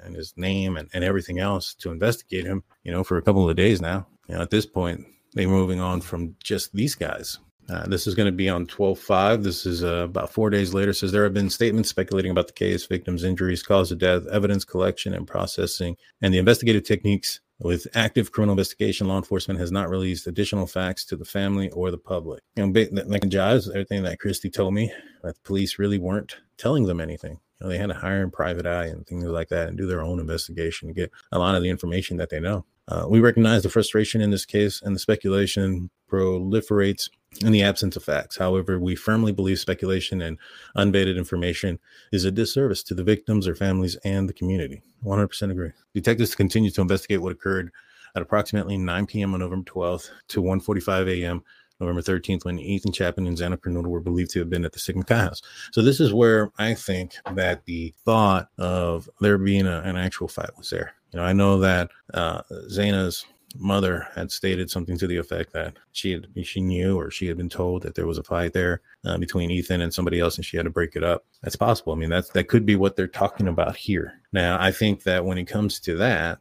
and 0.05 0.15
his 0.15 0.33
name 0.37 0.77
and, 0.77 0.89
and 0.95 1.03
everything 1.03 1.41
else 1.41 1.75
to 1.75 1.91
investigate 1.91 2.47
him. 2.47 2.63
You 2.85 2.93
know, 2.93 3.03
for 3.03 3.19
a 3.19 3.23
couple 3.23 3.51
of 3.51 3.57
days 3.57 3.81
now. 3.81 4.07
You 4.29 4.37
know, 4.37 4.43
at 4.43 4.51
this 4.51 4.65
point, 4.65 5.05
they're 5.33 5.49
moving 5.49 5.81
on 5.81 6.01
from 6.03 6.37
just 6.43 6.73
these 6.73 6.95
guys. 6.95 7.39
Uh, 7.69 7.87
this 7.87 8.07
is 8.07 8.15
going 8.15 8.27
to 8.27 8.33
be 8.33 8.49
on 8.49 8.67
12-5. 8.67 9.43
This 9.43 9.65
is 9.65 9.83
uh, 9.83 10.05
about 10.05 10.33
four 10.33 10.51
days 10.51 10.75
later. 10.75 10.91
It 10.91 10.95
Says 10.95 11.13
there 11.13 11.25
have 11.25 11.35
been 11.35 11.51
statements 11.51 11.89
speculating 11.89 12.31
about 12.31 12.47
the 12.47 12.53
case, 12.53 12.87
victims' 12.87 13.25
injuries, 13.25 13.63
cause 13.63 13.91
of 13.91 13.99
death, 13.99 14.27
evidence 14.27 14.65
collection 14.65 15.15
and 15.15 15.27
processing, 15.27 15.97
and 16.21 16.33
the 16.33 16.39
investigative 16.39 16.85
techniques. 16.85 17.41
With 17.61 17.87
active 17.95 18.33
criminal 18.33 18.55
investigation, 18.55 19.07
law 19.07 19.17
enforcement 19.17 19.61
has 19.61 19.71
not 19.71 19.89
released 19.89 20.27
additional 20.27 20.67
facts 20.67 21.05
to 21.07 21.17
the 21.17 21.25
family 21.25 21.71
or 21.71 21.93
the 21.93 21.97
public. 21.99 22.43
You 22.57 22.67
know, 22.67 22.87
like 23.07 23.23
jives 23.23 23.71
everything 23.71 24.03
that 24.03 24.19
Christy 24.19 24.51
told 24.51 24.75
me 24.75 24.93
that 25.23 25.37
the 25.37 25.41
police 25.45 25.79
really 25.79 25.99
weren't 25.99 26.37
telling 26.59 26.85
them 26.85 27.01
anything. 27.01 27.39
You 27.61 27.67
know, 27.67 27.69
they 27.69 27.79
had 27.79 27.91
to 27.91 27.95
hire 27.95 28.25
a 28.25 28.31
private 28.31 28.67
eye 28.67 28.87
and 28.87 29.07
things 29.07 29.25
like 29.25 29.49
that 29.51 29.69
and 29.69 29.79
do 29.79 29.87
their 29.87 30.03
own 30.03 30.19
investigation 30.19 30.89
to 30.89 30.95
get 30.95 31.13
a 31.31 31.39
lot 31.39 31.55
of 31.55 31.63
the 31.63 31.71
information 31.71 32.17
that 32.17 32.29
they 32.29 32.41
know. 32.41 32.67
Uh, 32.89 33.07
we 33.09 33.21
recognize 33.21 33.63
the 33.63 33.71
frustration 33.71 34.21
in 34.21 34.31
this 34.31 34.45
case 34.45 34.83
and 34.83 34.95
the 34.95 35.01
speculation 35.01 35.89
proliferates 36.11 37.09
in 37.43 37.53
the 37.53 37.63
absence 37.63 37.97
of 37.97 38.05
facts. 38.05 38.37
However, 38.37 38.79
we 38.79 38.95
firmly 38.95 39.33
believe 39.33 39.59
speculation 39.59 40.23
and 40.23 40.39
unvetted 40.77 41.17
information 41.17 41.79
is 42.13 42.25
a 42.25 42.31
disservice 42.31 42.83
to 42.85 42.95
the 42.95 43.05
victims, 43.05 43.47
their 43.47 43.55
families, 43.55 43.97
and 44.05 44.29
the 44.29 44.33
community. 44.33 44.83
100% 45.05 45.51
agree. 45.51 45.73
Detectives 45.95 46.35
continue 46.35 46.71
to 46.71 46.81
investigate 46.81 47.23
what 47.23 47.33
occurred 47.33 47.71
at 48.15 48.23
approximately 48.23 48.77
9 48.77 49.07
p.m. 49.07 49.35
on 49.35 49.41
November 49.41 49.71
12th 49.71 50.11
to 50.29 50.43
1:45 50.43 51.23
a.m. 51.23 51.43
November 51.81 52.03
13th, 52.03 52.45
when 52.45 52.59
Ethan 52.59 52.93
Chapman 52.93 53.27
and 53.27 53.37
Xana 53.37 53.57
Kernodle 53.57 53.89
were 53.89 54.01
believed 54.01 54.31
to 54.31 54.39
have 54.39 54.49
been 54.49 54.65
at 54.65 54.73
the 54.73 54.79
Sigma 54.79 55.05
Chi 55.05 55.17
house. 55.17 55.43
So 55.73 55.83
this 55.83 55.99
is 55.99 56.13
where 56.13 56.53
I 56.57 56.75
think 56.75 57.17
that 57.33 57.65
the 57.65 57.93
thought 58.05 58.49
of 58.59 59.11
there 59.21 59.39
being 59.39 59.67
a, 59.67 59.81
an 59.81 59.97
actual 59.97 60.29
fight 60.29 60.57
was 60.57 60.71
there. 60.71 60.95
You 61.13 61.19
know, 61.19 61.27
I 61.27 61.33
know 61.33 61.59
that 61.59 61.91
uh, 62.13 62.43
Xana's 62.71 63.27
mother 63.57 64.07
had 64.15 64.31
stated 64.31 64.71
something 64.71 64.99
to 64.99 65.07
the 65.07 65.17
effect 65.17 65.53
that 65.53 65.77
she 65.93 66.13
had 66.13 66.27
she 66.43 66.61
knew 66.61 66.99
or 66.99 67.11
she 67.11 67.27
had 67.27 67.37
been 67.37 67.49
told 67.49 67.83
that 67.83 67.95
there 67.95 68.07
was 68.07 68.19
a 68.19 68.23
fight 68.23 68.53
there 68.53 68.81
uh, 69.05 69.17
between 69.19 69.51
Ethan 69.51 69.81
and 69.81 69.93
somebody 69.93 70.21
else 70.21 70.37
and 70.37 70.45
she 70.45 70.57
had 70.57 70.65
to 70.65 70.71
break 70.71 70.97
it 70.97 71.05
up. 71.05 71.25
That's 71.43 71.57
possible. 71.57 71.93
I 71.93 71.97
mean, 71.97 72.11
that's 72.11 72.31
that 72.31 72.49
could 72.49 72.67
be 72.67 72.77
what 72.77 72.97
they're 72.97 73.07
talking 73.07 73.49
about 73.49 73.77
here. 73.77 74.21
Now, 74.33 74.61
I 74.61 74.73
think 74.73 75.05
that 75.05 75.25
when 75.25 75.39
it 75.39 75.45
comes 75.45 75.81
to 75.81 75.97
that, 75.97 76.39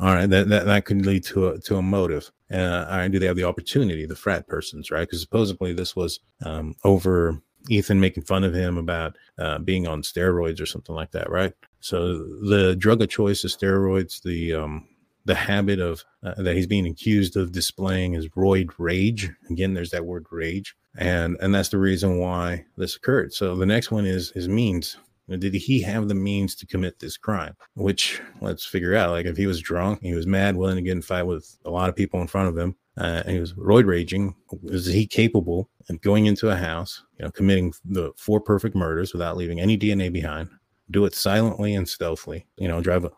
all 0.00 0.14
right, 0.14 0.28
that 0.28 0.48
that, 0.48 0.66
that 0.66 0.84
could 0.84 1.06
lead 1.06 1.24
to 1.24 1.48
a 1.48 1.60
to 1.60 1.76
a 1.76 1.82
motive. 1.82 2.30
Uh, 2.52 2.86
all 2.88 2.98
right, 2.98 3.10
do 3.10 3.18
they 3.18 3.26
have 3.26 3.36
the 3.36 3.44
opportunity, 3.44 4.06
the 4.06 4.16
frat 4.16 4.46
persons, 4.46 4.90
right? 4.90 5.08
Because 5.08 5.20
supposedly 5.20 5.72
this 5.72 5.96
was 5.96 6.20
um, 6.44 6.74
over 6.84 7.40
Ethan 7.68 7.98
making 7.98 8.24
fun 8.24 8.44
of 8.44 8.54
him 8.54 8.76
about 8.76 9.16
uh, 9.38 9.58
being 9.58 9.86
on 9.86 10.02
steroids 10.02 10.60
or 10.60 10.66
something 10.66 10.94
like 10.94 11.10
that, 11.12 11.30
right? 11.30 11.52
So 11.80 12.18
the 12.18 12.76
drug 12.78 13.02
of 13.02 13.08
choice 13.08 13.44
is 13.44 13.56
steroids. 13.56 14.22
The 14.22 14.54
um, 14.54 14.88
the 15.24 15.34
habit 15.34 15.80
of 15.80 16.04
uh, 16.22 16.34
that 16.38 16.56
he's 16.56 16.66
being 16.66 16.86
accused 16.86 17.36
of 17.36 17.52
displaying 17.52 18.14
is 18.14 18.28
roid 18.30 18.70
rage. 18.78 19.30
Again, 19.50 19.74
there's 19.74 19.90
that 19.90 20.04
word 20.04 20.26
rage, 20.30 20.76
and 20.96 21.36
and 21.40 21.54
that's 21.54 21.70
the 21.70 21.78
reason 21.78 22.18
why 22.18 22.64
this 22.76 22.96
occurred. 22.96 23.32
So 23.32 23.56
the 23.56 23.66
next 23.66 23.90
one 23.90 24.06
is 24.06 24.30
his 24.30 24.48
means. 24.48 24.96
Did 25.26 25.54
he 25.54 25.80
have 25.80 26.08
the 26.08 26.14
means 26.14 26.54
to 26.56 26.66
commit 26.66 26.98
this 26.98 27.16
crime? 27.16 27.56
Which 27.76 28.20
let's 28.42 28.66
figure 28.66 28.94
out. 28.94 29.10
Like 29.10 29.24
if 29.24 29.38
he 29.38 29.46
was 29.46 29.62
drunk, 29.62 30.02
he 30.02 30.14
was 30.14 30.26
mad, 30.26 30.54
willing 30.54 30.76
to 30.76 30.82
get 30.82 30.92
in 30.92 31.00
fight 31.00 31.22
with 31.22 31.56
a 31.64 31.70
lot 31.70 31.88
of 31.88 31.96
people 31.96 32.20
in 32.20 32.26
front 32.26 32.48
of 32.50 32.58
him, 32.58 32.76
uh, 32.98 33.22
and 33.24 33.30
he 33.30 33.40
was 33.40 33.54
roid 33.54 33.86
raging. 33.86 34.34
Was 34.62 34.84
he 34.84 35.06
capable 35.06 35.70
of 35.88 36.00
going 36.02 36.26
into 36.26 36.50
a 36.50 36.56
house, 36.56 37.02
you 37.18 37.24
know, 37.24 37.30
committing 37.30 37.72
the 37.86 38.12
four 38.18 38.38
perfect 38.38 38.76
murders 38.76 39.14
without 39.14 39.38
leaving 39.38 39.60
any 39.60 39.78
DNA 39.78 40.12
behind, 40.12 40.50
do 40.90 41.06
it 41.06 41.14
silently 41.14 41.74
and 41.74 41.88
stealthily, 41.88 42.46
you 42.56 42.68
know, 42.68 42.80
drive 42.80 43.04
a, 43.04 43.10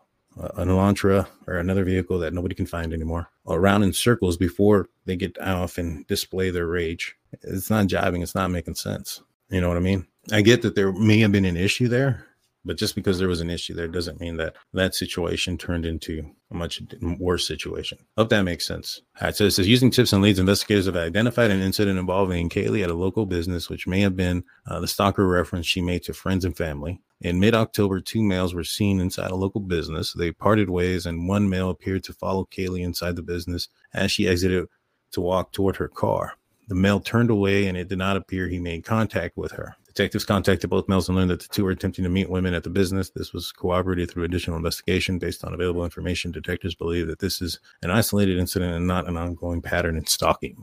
an 0.55 0.67
Elantra 0.69 1.27
or 1.47 1.55
another 1.55 1.83
vehicle 1.83 2.19
that 2.19 2.33
nobody 2.33 2.55
can 2.55 2.65
find 2.65 2.93
anymore 2.93 3.29
around 3.47 3.83
in 3.83 3.93
circles 3.93 4.37
before 4.37 4.87
they 5.05 5.15
get 5.15 5.39
off 5.41 5.77
and 5.77 6.05
display 6.07 6.49
their 6.49 6.67
rage. 6.67 7.15
It's 7.41 7.69
not 7.69 7.87
jiving. 7.87 8.21
It's 8.21 8.35
not 8.35 8.51
making 8.51 8.75
sense. 8.75 9.21
You 9.49 9.61
know 9.61 9.69
what 9.69 9.77
I 9.77 9.81
mean? 9.81 10.05
I 10.31 10.41
get 10.41 10.61
that 10.61 10.75
there 10.75 10.91
may 10.91 11.19
have 11.19 11.31
been 11.31 11.45
an 11.45 11.57
issue 11.57 11.87
there, 11.87 12.26
but 12.67 12.77
just 12.77 12.95
because 12.95 13.17
there 13.17 13.27
was 13.27 13.41
an 13.41 13.49
issue 13.49 13.73
there 13.73 13.87
doesn't 13.87 14.19
mean 14.19 14.37
that 14.37 14.55
that 14.73 14.93
situation 14.93 15.57
turned 15.57 15.85
into 15.85 16.23
a 16.51 16.55
much 16.55 16.81
worse 17.19 17.47
situation. 17.47 17.97
Hope 18.17 18.29
that 18.29 18.43
makes 18.43 18.65
sense. 18.65 19.01
All 19.19 19.27
right, 19.27 19.35
so 19.35 19.45
it 19.45 19.51
says 19.51 19.67
using 19.67 19.89
tips 19.89 20.13
and 20.13 20.21
leads, 20.21 20.39
investigators 20.39 20.85
have 20.85 20.95
identified 20.95 21.49
an 21.51 21.61
incident 21.61 21.97
involving 21.97 22.49
Kaylee 22.49 22.83
at 22.83 22.91
a 22.91 22.95
local 22.95 23.25
business, 23.25 23.69
which 23.69 23.87
may 23.87 24.01
have 24.01 24.15
been 24.15 24.43
uh, 24.67 24.79
the 24.79 24.87
stalker 24.87 25.27
reference 25.27 25.65
she 25.65 25.81
made 25.81 26.03
to 26.03 26.13
friends 26.13 26.45
and 26.45 26.55
family. 26.55 27.01
In 27.21 27.39
mid 27.39 27.55
October, 27.55 27.99
two 27.99 28.21
males 28.21 28.53
were 28.53 28.63
seen 28.63 28.99
inside 28.99 29.31
a 29.31 29.35
local 29.35 29.61
business. 29.61 30.13
They 30.13 30.31
parted 30.31 30.69
ways, 30.69 31.05
and 31.05 31.27
one 31.27 31.49
male 31.49 31.69
appeared 31.69 32.03
to 32.05 32.13
follow 32.13 32.45
Kaylee 32.45 32.83
inside 32.83 33.15
the 33.15 33.23
business 33.23 33.69
as 33.93 34.11
she 34.11 34.27
exited 34.27 34.67
to 35.11 35.21
walk 35.21 35.51
toward 35.51 35.77
her 35.77 35.87
car. 35.87 36.33
The 36.67 36.75
male 36.75 36.99
turned 36.99 37.29
away, 37.29 37.67
and 37.67 37.77
it 37.77 37.87
did 37.87 37.97
not 37.97 38.17
appear 38.17 38.47
he 38.47 38.59
made 38.59 38.83
contact 38.83 39.37
with 39.37 39.53
her. 39.53 39.77
Detectives 39.97 40.25
contacted 40.25 40.69
both 40.69 40.87
males 40.87 41.09
and 41.09 41.17
learned 41.17 41.31
that 41.31 41.39
the 41.39 41.47
two 41.47 41.63
were 41.63 41.71
attempting 41.71 42.03
to 42.03 42.09
meet 42.09 42.29
women 42.29 42.53
at 42.53 42.63
the 42.63 42.69
business. 42.69 43.09
This 43.09 43.33
was 43.33 43.51
corroborated 43.51 44.11
through 44.11 44.25
additional 44.25 44.55
investigation. 44.55 45.17
Based 45.17 45.43
on 45.43 45.55
available 45.55 45.83
information, 45.83 46.31
detectives 46.31 46.75
believe 46.75 47.07
that 47.07 47.17
this 47.17 47.41
is 47.41 47.59
an 47.81 47.89
isolated 47.89 48.37
incident 48.37 48.75
and 48.75 48.85
not 48.85 49.07
an 49.07 49.17
ongoing 49.17 49.59
pattern 49.59 49.97
in 49.97 50.05
stalking. 50.05 50.55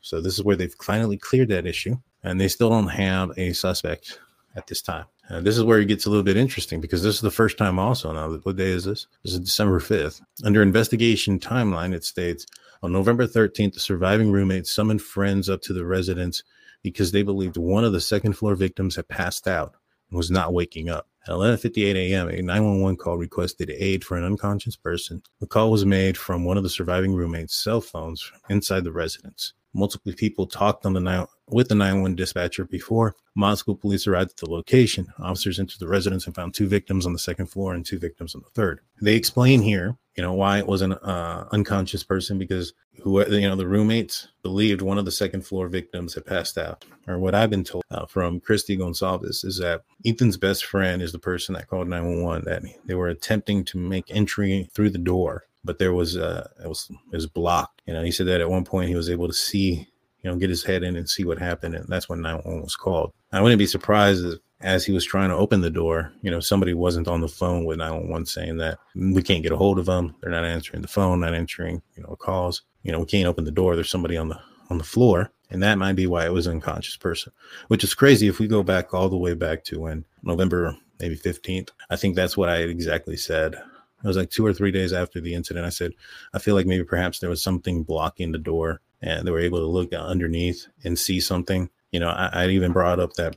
So, 0.00 0.22
this 0.22 0.38
is 0.38 0.42
where 0.42 0.56
they've 0.56 0.74
finally 0.80 1.18
cleared 1.18 1.50
that 1.50 1.66
issue, 1.66 1.98
and 2.22 2.40
they 2.40 2.48
still 2.48 2.70
don't 2.70 2.88
have 2.88 3.30
a 3.36 3.52
suspect 3.52 4.20
at 4.56 4.66
this 4.68 4.80
time. 4.80 5.04
Uh, 5.28 5.42
this 5.42 5.58
is 5.58 5.64
where 5.64 5.80
it 5.80 5.88
gets 5.88 6.06
a 6.06 6.08
little 6.08 6.24
bit 6.24 6.38
interesting 6.38 6.80
because 6.80 7.02
this 7.02 7.16
is 7.16 7.20
the 7.20 7.30
first 7.30 7.58
time 7.58 7.78
also. 7.78 8.10
Now, 8.10 8.38
what 8.38 8.56
day 8.56 8.70
is 8.70 8.84
this? 8.84 9.06
This 9.22 9.34
is 9.34 9.40
December 9.40 9.80
5th. 9.80 10.22
Under 10.44 10.62
investigation 10.62 11.38
timeline, 11.38 11.92
it 11.92 12.04
states 12.04 12.46
on 12.82 12.92
November 12.92 13.26
13th, 13.26 13.74
the 13.74 13.80
surviving 13.80 14.32
roommates 14.32 14.74
summoned 14.74 15.02
friends 15.02 15.50
up 15.50 15.60
to 15.62 15.74
the 15.74 15.84
residence 15.84 16.42
because 16.82 17.12
they 17.12 17.22
believed 17.22 17.56
one 17.56 17.84
of 17.84 17.92
the 17.92 18.00
second 18.00 18.34
floor 18.34 18.54
victims 18.54 18.96
had 18.96 19.08
passed 19.08 19.46
out 19.46 19.74
and 20.10 20.16
was 20.16 20.30
not 20.30 20.52
waking 20.52 20.88
up. 20.88 21.08
At 21.26 21.34
11:58 21.34 21.94
a.m., 21.94 22.28
a 22.28 22.40
911 22.40 22.96
call 22.96 23.18
requested 23.18 23.70
aid 23.70 24.02
for 24.04 24.16
an 24.16 24.24
unconscious 24.24 24.76
person. 24.76 25.22
The 25.40 25.46
call 25.46 25.70
was 25.70 25.84
made 25.84 26.16
from 26.16 26.44
one 26.44 26.56
of 26.56 26.62
the 26.62 26.70
surviving 26.70 27.14
roommates' 27.14 27.54
cell 27.54 27.80
phones 27.80 28.32
inside 28.48 28.84
the 28.84 28.92
residence. 28.92 29.52
Multiple 29.74 30.12
people 30.14 30.46
talked 30.46 30.86
on 30.86 30.94
the 30.94 31.00
night 31.00 31.26
with 31.48 31.68
the 31.68 31.74
911 31.74 32.16
dispatcher 32.16 32.64
before 32.64 33.14
Moscow 33.34 33.74
police 33.74 34.06
arrived 34.06 34.30
at 34.30 34.36
the 34.38 34.50
location. 34.50 35.06
Officers 35.18 35.60
entered 35.60 35.80
the 35.80 35.88
residence 35.88 36.26
and 36.26 36.34
found 36.34 36.54
two 36.54 36.66
victims 36.66 37.04
on 37.04 37.12
the 37.12 37.18
second 37.18 37.46
floor 37.46 37.74
and 37.74 37.84
two 37.84 37.98
victims 37.98 38.34
on 38.34 38.40
the 38.40 38.50
third. 38.50 38.80
They 39.02 39.14
explain 39.14 39.60
here, 39.60 39.96
you 40.18 40.22
know, 40.22 40.32
why 40.32 40.58
it 40.58 40.66
was 40.66 40.82
an 40.82 40.94
uh, 40.94 41.48
unconscious 41.52 42.02
person 42.02 42.38
because 42.38 42.72
who, 43.00 43.24
you 43.32 43.48
know, 43.48 43.54
the 43.54 43.68
roommates 43.68 44.26
believed 44.42 44.82
one 44.82 44.98
of 44.98 45.04
the 45.04 45.12
second 45.12 45.46
floor 45.46 45.68
victims 45.68 46.14
had 46.14 46.26
passed 46.26 46.58
out. 46.58 46.84
Or 47.06 47.18
what 47.18 47.36
I've 47.36 47.50
been 47.50 47.62
told 47.62 47.84
uh, 47.92 48.04
from 48.06 48.40
Christy 48.40 48.76
Goncalves 48.76 49.44
is 49.44 49.58
that 49.58 49.82
Ethan's 50.04 50.36
best 50.36 50.64
friend 50.64 51.00
is 51.02 51.12
the 51.12 51.20
person 51.20 51.54
that 51.54 51.68
called 51.68 51.86
911 51.86 52.44
that 52.46 52.62
they 52.84 52.96
were 52.96 53.06
attempting 53.06 53.62
to 53.66 53.78
make 53.78 54.06
entry 54.08 54.68
through 54.74 54.90
the 54.90 54.98
door 54.98 55.44
but 55.64 55.78
there 55.78 55.92
was 55.92 56.16
uh 56.16 56.48
it 56.64 56.68
was 56.68 56.88
it 56.90 57.16
was 57.16 57.26
blocked. 57.26 57.82
You 57.86 57.92
know, 57.92 58.02
he 58.02 58.10
said 58.10 58.26
that 58.28 58.40
at 58.40 58.48
one 58.48 58.64
point 58.64 58.88
he 58.88 58.94
was 58.94 59.10
able 59.10 59.26
to 59.26 59.34
see, 59.34 59.88
you 60.22 60.30
know, 60.30 60.36
get 60.36 60.50
his 60.50 60.64
head 60.64 60.82
in 60.82 60.96
and 60.96 61.08
see 61.08 61.24
what 61.24 61.38
happened, 61.38 61.74
and 61.74 61.86
that's 61.88 62.08
when 62.08 62.22
911 62.22 62.62
was 62.62 62.76
called. 62.76 63.12
I 63.32 63.42
wouldn't 63.42 63.58
be 63.58 63.66
surprised 63.66 64.24
if, 64.24 64.38
as 64.60 64.84
he 64.84 64.92
was 64.92 65.04
trying 65.04 65.28
to 65.28 65.36
open 65.36 65.60
the 65.60 65.70
door, 65.70 66.12
you 66.22 66.30
know, 66.30 66.40
somebody 66.40 66.74
wasn't 66.74 67.08
on 67.08 67.20
the 67.20 67.28
phone 67.28 67.64
with 67.64 67.78
911 67.78 68.26
saying 68.26 68.56
that 68.58 68.78
we 68.94 69.22
can't 69.22 69.42
get 69.42 69.52
a 69.52 69.56
hold 69.56 69.78
of 69.78 69.86
them. 69.86 70.14
They're 70.20 70.30
not 70.30 70.44
answering 70.44 70.82
the 70.82 70.88
phone, 70.88 71.20
not 71.20 71.34
answering, 71.34 71.82
you 71.96 72.02
know, 72.02 72.16
calls. 72.16 72.62
You 72.82 72.92
know, 72.92 73.00
we 73.00 73.06
can't 73.06 73.28
open 73.28 73.44
the 73.44 73.50
door. 73.50 73.74
There's 73.74 73.90
somebody 73.90 74.16
on 74.16 74.28
the 74.28 74.40
on 74.70 74.78
the 74.78 74.84
floor. 74.84 75.30
And 75.50 75.62
that 75.62 75.78
might 75.78 75.94
be 75.94 76.06
why 76.06 76.26
it 76.26 76.32
was 76.32 76.46
an 76.46 76.54
unconscious 76.54 76.96
person, 76.96 77.32
which 77.68 77.82
is 77.82 77.94
crazy 77.94 78.28
if 78.28 78.38
we 78.38 78.46
go 78.46 78.62
back 78.62 78.92
all 78.92 79.08
the 79.08 79.16
way 79.16 79.32
back 79.32 79.64
to 79.64 79.80
when 79.80 80.04
November 80.22 80.76
maybe 81.00 81.16
15th. 81.16 81.70
I 81.88 81.96
think 81.96 82.16
that's 82.16 82.36
what 82.36 82.50
I 82.50 82.58
exactly 82.58 83.16
said 83.16 83.54
it 84.02 84.06
was 84.06 84.16
like 84.16 84.30
two 84.30 84.46
or 84.46 84.52
three 84.52 84.70
days 84.70 84.92
after 84.92 85.20
the 85.20 85.34
incident. 85.34 85.66
I 85.66 85.70
said, 85.70 85.92
I 86.32 86.38
feel 86.38 86.54
like 86.54 86.66
maybe 86.66 86.84
perhaps 86.84 87.18
there 87.18 87.30
was 87.30 87.42
something 87.42 87.82
blocking 87.82 88.30
the 88.30 88.38
door 88.38 88.80
and 89.02 89.26
they 89.26 89.30
were 89.30 89.40
able 89.40 89.58
to 89.58 89.66
look 89.66 89.92
underneath 89.92 90.66
and 90.84 90.98
see 90.98 91.20
something. 91.20 91.68
You 91.90 92.00
know, 92.00 92.10
I, 92.10 92.30
I 92.32 92.48
even 92.48 92.72
brought 92.72 93.00
up 93.00 93.14
that, 93.14 93.36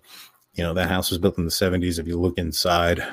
you 0.53 0.63
know, 0.63 0.73
that 0.73 0.89
house 0.89 1.09
was 1.09 1.19
built 1.19 1.37
in 1.37 1.45
the 1.45 1.51
70s. 1.51 1.99
If 1.99 2.07
you 2.07 2.19
look 2.19 2.37
inside, 2.37 3.03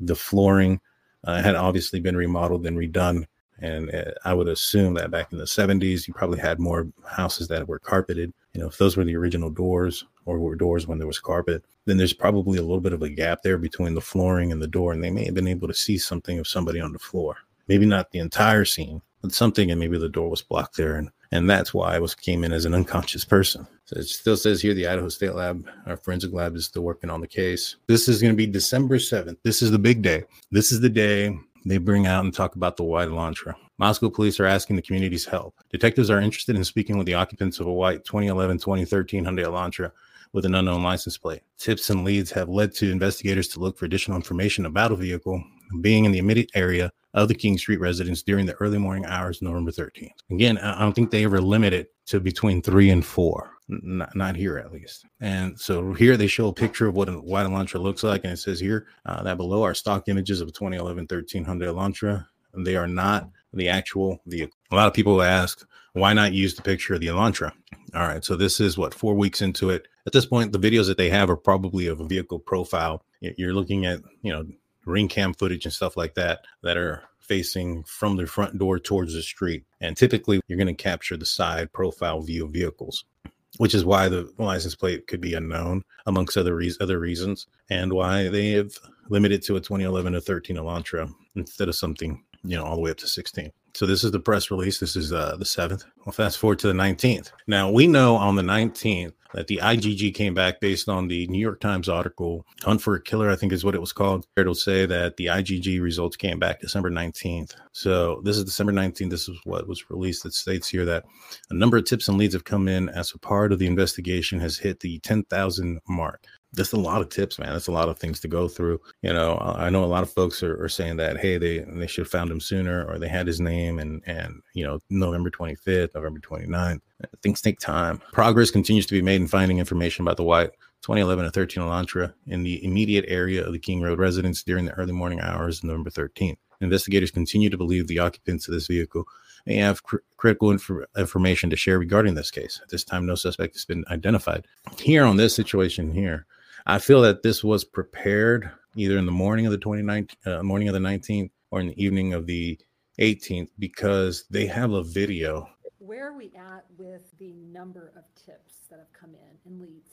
the 0.00 0.16
flooring 0.16 0.80
uh, 1.24 1.42
had 1.42 1.54
obviously 1.54 2.00
been 2.00 2.16
remodeled 2.16 2.66
and 2.66 2.76
redone. 2.76 3.26
And 3.60 3.92
uh, 3.92 4.12
I 4.24 4.34
would 4.34 4.48
assume 4.48 4.94
that 4.94 5.10
back 5.10 5.32
in 5.32 5.38
the 5.38 5.44
70s, 5.44 6.06
you 6.06 6.14
probably 6.14 6.38
had 6.38 6.60
more 6.60 6.88
houses 7.04 7.48
that 7.48 7.66
were 7.66 7.78
carpeted. 7.78 8.32
You 8.54 8.60
know, 8.60 8.68
if 8.68 8.78
those 8.78 8.96
were 8.96 9.04
the 9.04 9.16
original 9.16 9.50
doors 9.50 10.04
or 10.26 10.38
were 10.38 10.54
doors 10.54 10.86
when 10.86 10.98
there 10.98 11.06
was 11.06 11.18
carpet, 11.18 11.64
then 11.84 11.96
there's 11.96 12.12
probably 12.12 12.58
a 12.58 12.62
little 12.62 12.80
bit 12.80 12.92
of 12.92 13.02
a 13.02 13.08
gap 13.08 13.42
there 13.42 13.58
between 13.58 13.94
the 13.94 14.00
flooring 14.00 14.52
and 14.52 14.62
the 14.62 14.68
door. 14.68 14.92
And 14.92 15.02
they 15.02 15.10
may 15.10 15.24
have 15.24 15.34
been 15.34 15.48
able 15.48 15.68
to 15.68 15.74
see 15.74 15.98
something 15.98 16.38
of 16.38 16.46
somebody 16.46 16.80
on 16.80 16.92
the 16.92 16.98
floor. 16.98 17.36
Maybe 17.66 17.86
not 17.86 18.10
the 18.10 18.20
entire 18.20 18.64
scene, 18.64 19.02
but 19.22 19.32
something. 19.32 19.70
And 19.70 19.80
maybe 19.80 19.98
the 19.98 20.08
door 20.08 20.30
was 20.30 20.42
blocked 20.42 20.76
there. 20.76 20.96
And, 20.96 21.10
and 21.32 21.50
that's 21.50 21.74
why 21.74 21.94
I 21.94 21.98
was 21.98 22.14
came 22.14 22.44
in 22.44 22.52
as 22.52 22.64
an 22.64 22.74
unconscious 22.74 23.24
person. 23.24 23.66
So 23.88 23.98
it 23.98 24.06
still 24.06 24.36
says 24.36 24.60
here 24.60 24.74
the 24.74 24.86
Idaho 24.86 25.08
State 25.08 25.34
Lab, 25.34 25.66
our 25.86 25.96
forensic 25.96 26.34
lab 26.34 26.54
is 26.54 26.66
still 26.66 26.82
working 26.82 27.08
on 27.08 27.22
the 27.22 27.26
case. 27.26 27.76
This 27.86 28.06
is 28.06 28.20
going 28.20 28.34
to 28.34 28.36
be 28.36 28.46
December 28.46 28.98
7th. 28.98 29.38
This 29.44 29.62
is 29.62 29.70
the 29.70 29.78
big 29.78 30.02
day. 30.02 30.24
This 30.50 30.72
is 30.72 30.82
the 30.82 30.90
day 30.90 31.34
they 31.64 31.78
bring 31.78 32.06
out 32.06 32.22
and 32.22 32.34
talk 32.34 32.54
about 32.54 32.76
the 32.76 32.82
white 32.82 33.08
Elantra. 33.08 33.54
Moscow 33.78 34.10
police 34.10 34.38
are 34.40 34.44
asking 34.44 34.76
the 34.76 34.82
community's 34.82 35.24
help. 35.24 35.54
Detectives 35.70 36.10
are 36.10 36.20
interested 36.20 36.54
in 36.54 36.64
speaking 36.64 36.98
with 36.98 37.06
the 37.06 37.14
occupants 37.14 37.60
of 37.60 37.66
a 37.66 37.72
white 37.72 38.04
2011 38.04 38.58
2013 38.58 39.24
Hyundai 39.24 39.46
Elantra 39.46 39.90
with 40.34 40.44
an 40.44 40.54
unknown 40.54 40.82
license 40.82 41.16
plate. 41.16 41.40
Tips 41.56 41.88
and 41.88 42.04
leads 42.04 42.30
have 42.30 42.50
led 42.50 42.74
to 42.74 42.92
investigators 42.92 43.48
to 43.48 43.58
look 43.58 43.78
for 43.78 43.86
additional 43.86 44.18
information 44.18 44.66
about 44.66 44.92
a 44.92 44.96
vehicle 44.96 45.42
being 45.80 46.04
in 46.04 46.12
the 46.12 46.18
immediate 46.18 46.50
area 46.54 46.92
of 47.14 47.28
the 47.28 47.34
King 47.34 47.56
Street 47.56 47.80
residence 47.80 48.22
during 48.22 48.44
the 48.44 48.54
early 48.56 48.76
morning 48.76 49.06
hours, 49.06 49.40
November 49.40 49.70
13th. 49.70 50.10
Again, 50.30 50.58
I 50.58 50.80
don't 50.80 50.92
think 50.92 51.10
they 51.10 51.24
ever 51.24 51.40
limit 51.40 51.72
it 51.72 51.90
to 52.08 52.20
between 52.20 52.60
three 52.60 52.90
and 52.90 53.04
four, 53.04 53.57
not, 53.68 54.14
not 54.16 54.36
here 54.36 54.58
at 54.58 54.72
least. 54.72 55.04
And 55.20 55.58
so 55.58 55.92
here 55.92 56.16
they 56.16 56.26
show 56.26 56.48
a 56.48 56.52
picture 56.52 56.86
of 56.86 56.94
what 56.94 57.08
a 57.08 57.12
white 57.12 57.46
Elantra 57.46 57.80
looks 57.80 58.02
like, 58.02 58.24
and 58.24 58.32
it 58.32 58.38
says 58.38 58.60
here 58.60 58.86
uh, 59.06 59.22
that 59.22 59.36
below 59.36 59.62
are 59.62 59.74
stock 59.74 60.08
images 60.08 60.40
of 60.40 60.48
a 60.48 60.52
2011 60.52 61.06
13 61.06 61.44
Hyundai 61.44 61.66
Elantra. 61.66 62.26
They 62.56 62.76
are 62.76 62.88
not 62.88 63.28
the 63.52 63.68
actual 63.68 64.20
vehicle. 64.26 64.56
A 64.70 64.76
lot 64.76 64.88
of 64.88 64.94
people 64.94 65.22
ask, 65.22 65.66
why 65.92 66.12
not 66.12 66.32
use 66.32 66.54
the 66.54 66.62
picture 66.62 66.94
of 66.94 67.00
the 67.00 67.08
Elantra? 67.08 67.52
All 67.94 68.02
right, 68.02 68.24
so 68.24 68.36
this 68.36 68.60
is 68.60 68.76
what 68.76 68.94
four 68.94 69.14
weeks 69.14 69.42
into 69.42 69.70
it. 69.70 69.86
At 70.06 70.12
this 70.12 70.26
point, 70.26 70.52
the 70.52 70.58
videos 70.58 70.86
that 70.86 70.96
they 70.96 71.10
have 71.10 71.30
are 71.30 71.36
probably 71.36 71.86
of 71.86 72.00
a 72.00 72.06
vehicle 72.06 72.38
profile. 72.38 73.04
You're 73.20 73.54
looking 73.54 73.86
at, 73.86 74.00
you 74.22 74.32
know, 74.32 74.46
ring 74.84 75.08
cam 75.08 75.34
footage 75.34 75.64
and 75.64 75.72
stuff 75.72 75.96
like 75.96 76.14
that 76.14 76.40
that 76.62 76.76
are 76.76 77.02
facing 77.20 77.84
from 77.84 78.16
the 78.16 78.26
front 78.26 78.58
door 78.58 78.78
towards 78.78 79.14
the 79.14 79.22
street. 79.22 79.64
And 79.80 79.96
typically, 79.96 80.40
you're 80.48 80.58
going 80.58 80.74
to 80.74 80.82
capture 80.82 81.16
the 81.16 81.26
side 81.26 81.72
profile 81.72 82.22
view 82.22 82.46
of 82.46 82.52
vehicles, 82.52 83.04
which 83.56 83.74
is 83.74 83.84
why 83.84 84.08
the 84.08 84.30
license 84.38 84.74
plate 84.74 85.06
could 85.06 85.20
be 85.20 85.34
unknown, 85.34 85.82
amongst 86.06 86.36
other 86.36 86.54
re- 86.54 86.74
other 86.80 86.98
reasons, 86.98 87.46
and 87.70 87.92
why 87.92 88.28
they 88.28 88.50
have 88.50 88.72
limited 89.08 89.42
to 89.42 89.56
a 89.56 89.60
2011 89.60 90.14
or 90.14 90.20
13 90.20 90.56
Elantra 90.56 91.10
instead 91.34 91.68
of 91.68 91.74
something 91.74 92.22
you 92.44 92.56
know 92.56 92.64
all 92.64 92.76
the 92.76 92.82
way 92.82 92.90
up 92.90 92.98
to 92.98 93.06
16. 93.06 93.50
So 93.74 93.86
this 93.86 94.04
is 94.04 94.10
the 94.10 94.20
press 94.20 94.50
release. 94.50 94.78
This 94.78 94.96
is 94.96 95.12
uh, 95.12 95.36
the 95.38 95.44
7th. 95.44 95.84
We'll 96.04 96.12
fast 96.12 96.38
forward 96.38 96.58
to 96.60 96.66
the 96.68 96.72
19th. 96.72 97.32
Now, 97.46 97.70
we 97.70 97.86
know 97.86 98.16
on 98.16 98.34
the 98.34 98.42
19th 98.42 99.12
that 99.34 99.46
the 99.46 99.60
IGG 99.62 100.14
came 100.14 100.34
back 100.34 100.60
based 100.60 100.88
on 100.88 101.06
the 101.06 101.26
New 101.28 101.38
York 101.38 101.60
Times 101.60 101.88
article, 101.88 102.46
Hunt 102.62 102.80
for 102.80 102.94
a 102.94 103.02
Killer, 103.02 103.30
I 103.30 103.36
think 103.36 103.52
is 103.52 103.64
what 103.64 103.74
it 103.74 103.80
was 103.80 103.92
called. 103.92 104.26
It'll 104.36 104.54
say 104.54 104.86
that 104.86 105.16
the 105.16 105.26
IGG 105.26 105.80
results 105.82 106.16
came 106.16 106.38
back 106.38 106.60
December 106.60 106.90
19th. 106.90 107.54
So 107.72 108.20
this 108.24 108.36
is 108.36 108.44
December 108.44 108.72
19th. 108.72 109.10
This 109.10 109.28
is 109.28 109.38
what 109.44 109.68
was 109.68 109.90
released. 109.90 110.24
It 110.24 110.32
states 110.32 110.68
here 110.68 110.84
that 110.86 111.04
a 111.50 111.54
number 111.54 111.76
of 111.76 111.84
tips 111.84 112.08
and 112.08 112.16
leads 112.16 112.34
have 112.34 112.44
come 112.44 112.68
in 112.68 112.88
as 112.88 113.12
a 113.12 113.18
part 113.18 113.52
of 113.52 113.58
the 113.58 113.66
investigation 113.66 114.40
has 114.40 114.58
hit 114.58 114.80
the 114.80 114.98
10,000 115.00 115.80
mark 115.88 116.24
that's 116.52 116.72
a 116.72 116.78
lot 116.78 117.02
of 117.02 117.10
tips, 117.10 117.38
man. 117.38 117.52
That's 117.52 117.66
a 117.66 117.72
lot 117.72 117.88
of 117.88 117.98
things 117.98 118.20
to 118.20 118.28
go 118.28 118.48
through. 118.48 118.80
You 119.02 119.12
know, 119.12 119.36
I 119.38 119.70
know 119.70 119.84
a 119.84 119.86
lot 119.86 120.02
of 120.02 120.10
folks 120.10 120.42
are, 120.42 120.62
are 120.62 120.68
saying 120.68 120.96
that, 120.96 121.18
hey, 121.18 121.38
they 121.38 121.58
they 121.58 121.86
should 121.86 122.04
have 122.04 122.10
found 122.10 122.30
him 122.30 122.40
sooner, 122.40 122.84
or 122.86 122.98
they 122.98 123.08
had 123.08 123.26
his 123.26 123.40
name, 123.40 123.78
and 123.78 124.02
and 124.06 124.42
you 124.54 124.64
know, 124.64 124.78
November 124.90 125.30
25th, 125.30 125.94
November 125.94 126.20
29th. 126.20 126.80
Things 127.22 127.40
take 127.40 127.58
time. 127.58 128.00
Progress 128.12 128.50
continues 128.50 128.86
to 128.86 128.94
be 128.94 129.02
made 129.02 129.20
in 129.20 129.28
finding 129.28 129.58
information 129.58 130.04
about 130.04 130.16
the 130.16 130.24
white 130.24 130.50
2011 130.82 131.24
and 131.24 131.34
13 131.34 131.62
Elantra 131.62 132.12
in 132.26 132.42
the 132.42 132.64
immediate 132.64 133.04
area 133.08 133.44
of 133.44 133.52
the 133.52 133.58
King 133.58 133.82
Road 133.82 133.98
residence 133.98 134.42
during 134.42 134.64
the 134.64 134.72
early 134.72 134.92
morning 134.92 135.20
hours 135.20 135.58
of 135.58 135.64
November 135.64 135.90
13th. 135.90 136.38
Investigators 136.60 137.10
continue 137.10 137.50
to 137.50 137.56
believe 137.56 137.86
the 137.86 137.98
occupants 138.00 138.48
of 138.48 138.54
this 138.54 138.66
vehicle 138.66 139.04
may 139.46 139.56
have 139.56 139.82
cr- 139.82 139.98
critical 140.16 140.50
inf- 140.50 140.70
information 140.96 141.50
to 141.50 141.56
share 141.56 141.78
regarding 141.78 142.14
this 142.14 142.30
case. 142.30 142.58
At 142.62 142.68
this 142.68 142.84
time, 142.84 143.06
no 143.06 143.14
suspect 143.14 143.54
has 143.54 143.64
been 143.64 143.84
identified. 143.90 144.46
Here 144.78 145.04
on 145.04 145.16
this 145.16 145.34
situation 145.34 145.92
here, 145.92 146.26
I 146.66 146.78
feel 146.78 147.00
that 147.02 147.22
this 147.22 147.42
was 147.42 147.64
prepared 147.64 148.50
either 148.76 148.98
in 148.98 149.06
the 149.06 149.12
morning 149.12 149.46
of 149.46 149.52
the 149.52 149.58
29th, 149.58 150.14
uh, 150.26 150.42
morning 150.42 150.68
of 150.68 150.74
the 150.74 150.80
19th, 150.80 151.30
or 151.50 151.60
in 151.60 151.68
the 151.68 151.82
evening 151.82 152.14
of 152.14 152.26
the 152.26 152.58
18th 152.98 153.48
because 153.58 154.24
they 154.30 154.46
have 154.46 154.72
a 154.72 154.82
video. 154.82 155.48
Where 155.78 156.08
are 156.08 156.16
we 156.16 156.32
at 156.36 156.64
with 156.76 157.02
the 157.18 157.32
number 157.32 157.92
of 157.96 158.04
tips 158.14 158.54
that 158.70 158.78
have 158.78 158.92
come 158.92 159.14
in 159.14 159.38
and 159.46 159.60
leads? 159.60 159.90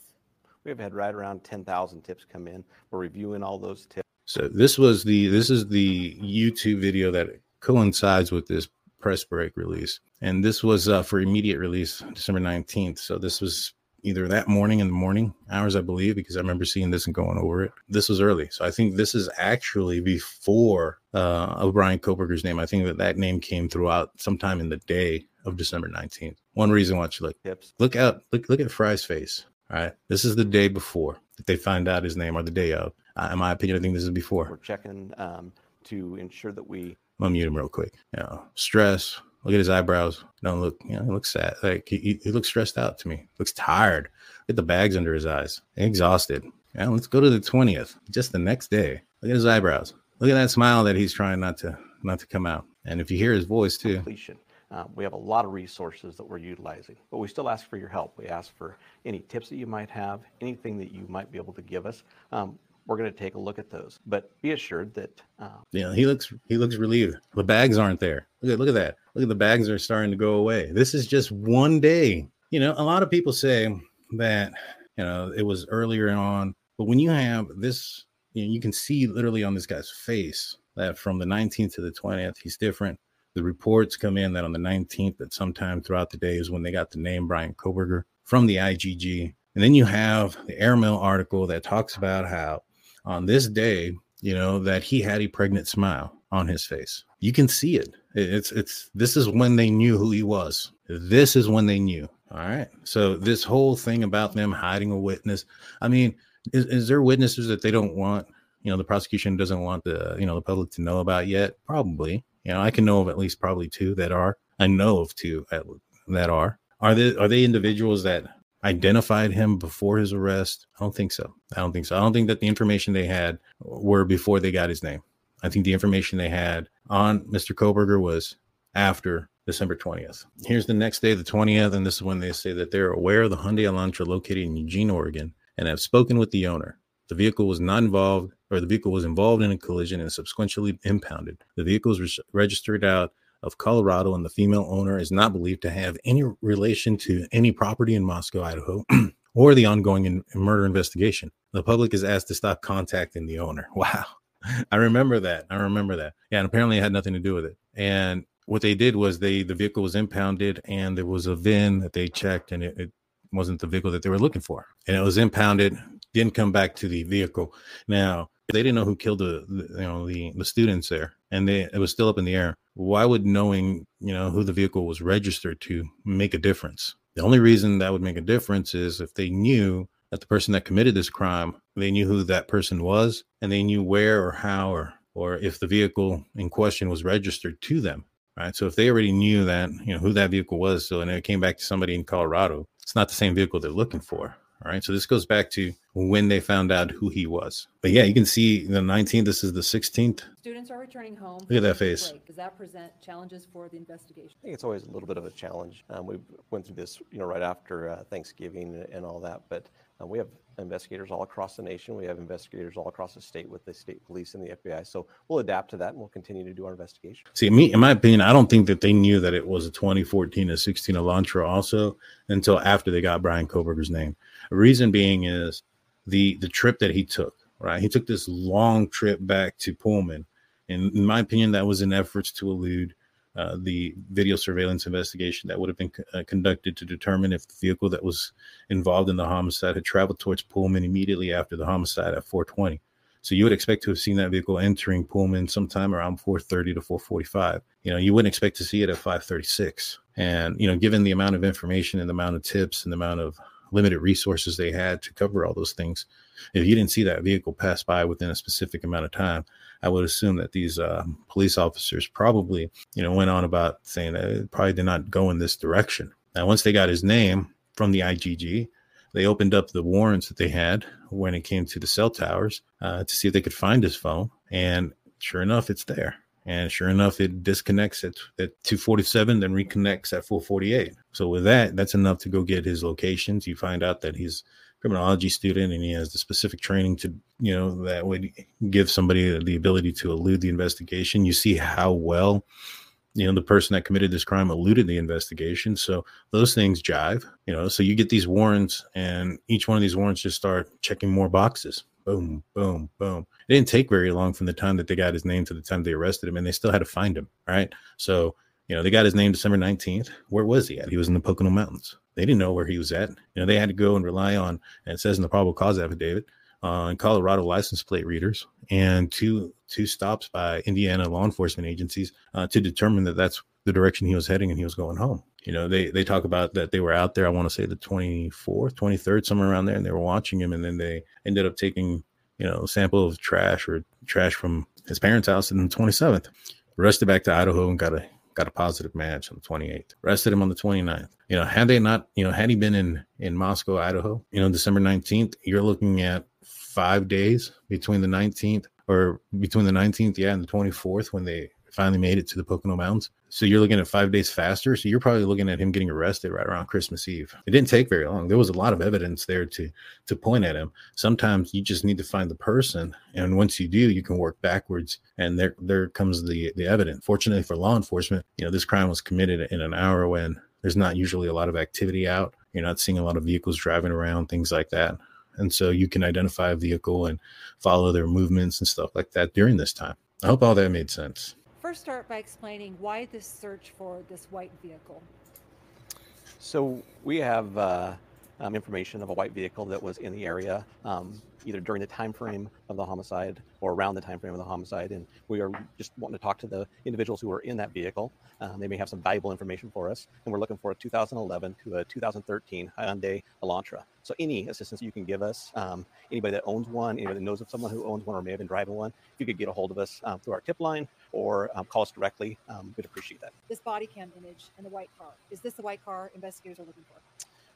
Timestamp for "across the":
211.22-211.62, 212.88-213.20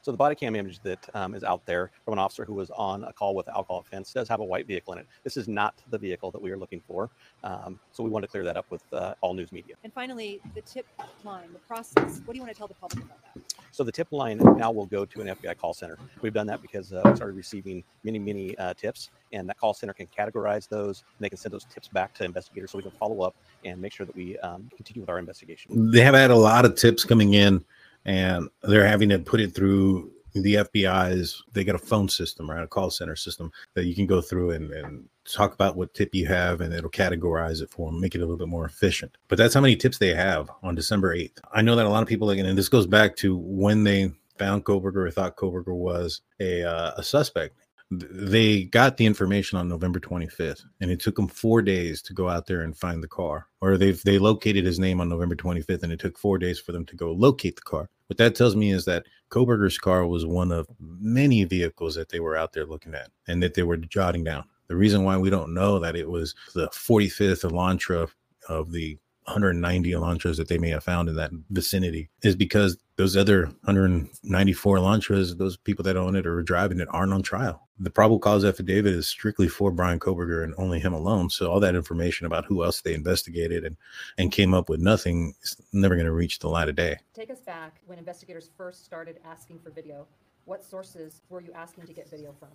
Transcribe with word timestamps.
So 0.02 0.10
the 0.10 0.16
body 0.16 0.34
cam 0.34 0.56
image 0.56 0.80
that 0.82 1.08
um, 1.14 1.34
is 1.34 1.44
out 1.44 1.66
there 1.66 1.90
from 2.06 2.12
an 2.12 2.18
officer 2.18 2.46
who 2.46 2.54
was 2.54 2.70
on 2.70 3.04
a 3.04 3.12
call 3.12 3.34
with 3.34 3.46
the 3.46 3.54
alcohol 3.54 3.80
offense 3.80 4.12
does 4.12 4.28
have 4.28 4.40
a 4.40 4.44
white 4.44 4.66
vehicle 4.66 4.94
in 4.94 4.98
it. 4.98 5.06
This 5.24 5.36
is 5.36 5.46
not 5.46 5.74
the 5.90 5.98
vehicle 5.98 6.30
that 6.30 6.40
we 6.40 6.50
are 6.50 6.56
looking 6.56 6.80
for. 6.88 7.10
Um, 7.44 7.78
so 7.92 8.02
we 8.02 8.08
want 8.08 8.22
to 8.22 8.28
clear 8.28 8.42
that 8.44 8.56
up 8.56 8.64
with 8.70 8.82
uh, 8.94 9.14
all 9.20 9.34
news 9.34 9.52
media. 9.52 9.74
And 9.84 9.92
finally, 9.92 10.40
the 10.54 10.62
tip 10.62 10.86
line, 11.22 11.52
the 11.52 11.58
process. 11.58 12.22
What 12.24 12.32
do 12.32 12.38
you 12.38 12.42
want 12.42 12.52
to 12.52 12.58
tell 12.58 12.66
the 12.66 12.74
public 12.74 13.04
about 13.04 13.18
that? 13.34 13.42
So 13.72 13.84
the 13.84 13.92
tip 13.92 14.10
line 14.10 14.38
now 14.56 14.72
will 14.72 14.86
go 14.86 15.04
to 15.04 15.20
an 15.20 15.28
FBI 15.28 15.58
call 15.58 15.74
center. 15.74 15.98
We've 16.22 16.32
done 16.32 16.46
that 16.46 16.62
because 16.62 16.92
uh, 16.94 17.02
we 17.04 17.14
started 17.14 17.36
receiving 17.36 17.84
many, 18.02 18.18
many 18.18 18.56
uh, 18.56 18.72
tips, 18.74 19.10
and 19.32 19.48
that 19.50 19.58
call 19.58 19.74
center 19.74 19.92
can 19.92 20.06
categorize 20.06 20.66
those, 20.66 21.04
and 21.18 21.24
they 21.24 21.28
can 21.28 21.38
send 21.38 21.52
those 21.52 21.66
tips 21.66 21.88
back 21.88 22.14
to 22.14 22.24
investigators 22.24 22.70
so 22.70 22.78
we 22.78 22.82
can 22.82 22.92
follow 22.92 23.20
up 23.20 23.36
and 23.64 23.80
make 23.80 23.92
sure 23.92 24.06
that 24.06 24.16
we 24.16 24.38
um, 24.38 24.70
continue 24.74 25.02
with 25.02 25.10
our 25.10 25.18
investigation. 25.18 25.90
They 25.90 26.00
have 26.00 26.14
had 26.14 26.30
a 26.30 26.36
lot 26.36 26.64
of 26.64 26.74
tips 26.74 27.04
coming 27.04 27.34
in 27.34 27.64
and 28.04 28.48
they're 28.62 28.86
having 28.86 29.08
to 29.10 29.18
put 29.18 29.40
it 29.40 29.54
through 29.54 30.12
the 30.34 30.54
FBI's. 30.54 31.42
They 31.52 31.64
got 31.64 31.74
a 31.74 31.78
phone 31.78 32.08
system, 32.08 32.48
right? 32.50 32.62
A 32.62 32.66
call 32.66 32.90
center 32.90 33.16
system 33.16 33.50
that 33.74 33.86
you 33.86 33.94
can 33.94 34.06
go 34.06 34.20
through 34.20 34.52
and, 34.52 34.70
and 34.70 35.08
talk 35.24 35.54
about 35.54 35.76
what 35.76 35.94
tip 35.94 36.14
you 36.14 36.26
have, 36.26 36.60
and 36.60 36.72
it'll 36.72 36.90
categorize 36.90 37.62
it 37.62 37.70
for 37.70 37.90
them, 37.90 38.00
make 38.00 38.14
it 38.14 38.18
a 38.18 38.20
little 38.20 38.36
bit 38.36 38.48
more 38.48 38.66
efficient. 38.66 39.16
But 39.28 39.38
that's 39.38 39.54
how 39.54 39.60
many 39.60 39.76
tips 39.76 39.98
they 39.98 40.14
have 40.14 40.50
on 40.62 40.74
December 40.74 41.16
8th. 41.16 41.38
I 41.52 41.62
know 41.62 41.76
that 41.76 41.86
a 41.86 41.90
lot 41.90 42.02
of 42.02 42.08
people, 42.08 42.30
and 42.30 42.58
this 42.58 42.68
goes 42.68 42.86
back 42.86 43.16
to 43.16 43.36
when 43.36 43.84
they 43.84 44.12
found 44.38 44.64
Kohberger 44.64 45.06
or 45.06 45.10
thought 45.10 45.36
Kohberger 45.36 45.74
was 45.74 46.22
a, 46.40 46.62
uh, 46.62 46.92
a 46.96 47.02
suspect 47.02 47.56
they 47.90 48.64
got 48.64 48.96
the 48.96 49.06
information 49.06 49.58
on 49.58 49.68
November 49.68 49.98
25th, 49.98 50.64
and 50.80 50.90
it 50.90 51.00
took 51.00 51.16
them 51.16 51.26
four 51.26 51.60
days 51.60 52.00
to 52.02 52.14
go 52.14 52.28
out 52.28 52.46
there 52.46 52.62
and 52.62 52.76
find 52.76 53.02
the 53.02 53.08
car. 53.08 53.48
Or 53.60 53.76
they've 53.76 54.00
they 54.02 54.18
located 54.18 54.64
his 54.64 54.78
name 54.78 55.00
on 55.00 55.08
November 55.08 55.34
25th, 55.34 55.82
and 55.82 55.92
it 55.92 55.98
took 55.98 56.16
four 56.16 56.38
days 56.38 56.60
for 56.60 56.72
them 56.72 56.86
to 56.86 56.96
go 56.96 57.10
locate 57.10 57.56
the 57.56 57.62
car. 57.62 57.90
What 58.06 58.18
that 58.18 58.36
tells 58.36 58.54
me 58.54 58.70
is 58.70 58.84
that 58.84 59.06
Kohberger's 59.30 59.78
car 59.78 60.06
was 60.06 60.24
one 60.24 60.52
of 60.52 60.68
many 60.78 61.44
vehicles 61.44 61.94
that 61.96 62.10
they 62.10 62.20
were 62.20 62.36
out 62.36 62.52
there 62.52 62.66
looking 62.66 62.94
at, 62.94 63.10
and 63.26 63.42
that 63.42 63.54
they 63.54 63.64
were 63.64 63.76
jotting 63.76 64.24
down. 64.24 64.44
The 64.68 64.76
reason 64.76 65.02
why 65.02 65.16
we 65.16 65.30
don't 65.30 65.52
know 65.52 65.80
that 65.80 65.96
it 65.96 66.08
was 66.08 66.34
the 66.54 66.68
45th 66.68 67.50
Elantra 67.50 68.08
of 68.48 68.70
the 68.70 68.98
190 69.24 69.90
Elantras 69.92 70.36
that 70.36 70.48
they 70.48 70.58
may 70.58 70.70
have 70.70 70.82
found 70.82 71.08
in 71.08 71.16
that 71.16 71.30
vicinity 71.50 72.08
is 72.22 72.34
because 72.34 72.78
those 72.96 73.16
other 73.16 73.46
194 73.64 74.76
Elantras, 74.76 75.38
those 75.38 75.56
people 75.56 75.82
that 75.84 75.96
own 75.96 76.16
it 76.16 76.26
or 76.26 76.38
are 76.38 76.42
driving 76.42 76.80
it 76.80 76.88
aren't 76.90 77.12
on 77.12 77.22
trial. 77.22 77.68
The 77.78 77.90
probable 77.90 78.18
cause 78.18 78.44
affidavit 78.44 78.92
is 78.92 79.08
strictly 79.08 79.48
for 79.48 79.70
Bryan 79.70 79.98
Kohberger 79.98 80.44
and 80.44 80.54
only 80.58 80.80
him 80.80 80.92
alone. 80.92 81.30
So 81.30 81.50
all 81.50 81.60
that 81.60 81.74
information 81.74 82.26
about 82.26 82.44
who 82.44 82.62
else 82.64 82.80
they 82.80 82.92
investigated 82.92 83.64
and 83.64 83.76
and 84.18 84.32
came 84.32 84.52
up 84.52 84.68
with 84.68 84.80
nothing 84.80 85.34
is 85.42 85.56
never 85.72 85.94
going 85.94 86.06
to 86.06 86.12
reach 86.12 86.40
the 86.40 86.48
light 86.48 86.68
of 86.68 86.76
day. 86.76 86.98
Take 87.14 87.30
us 87.30 87.40
back 87.40 87.80
when 87.86 87.98
investigators 87.98 88.50
first 88.56 88.84
started 88.84 89.20
asking 89.24 89.60
for 89.60 89.70
video. 89.70 90.06
What 90.44 90.64
sources 90.64 91.22
were 91.28 91.40
you 91.40 91.52
asking 91.52 91.86
to 91.86 91.92
get 91.92 92.10
video 92.10 92.34
from? 92.38 92.50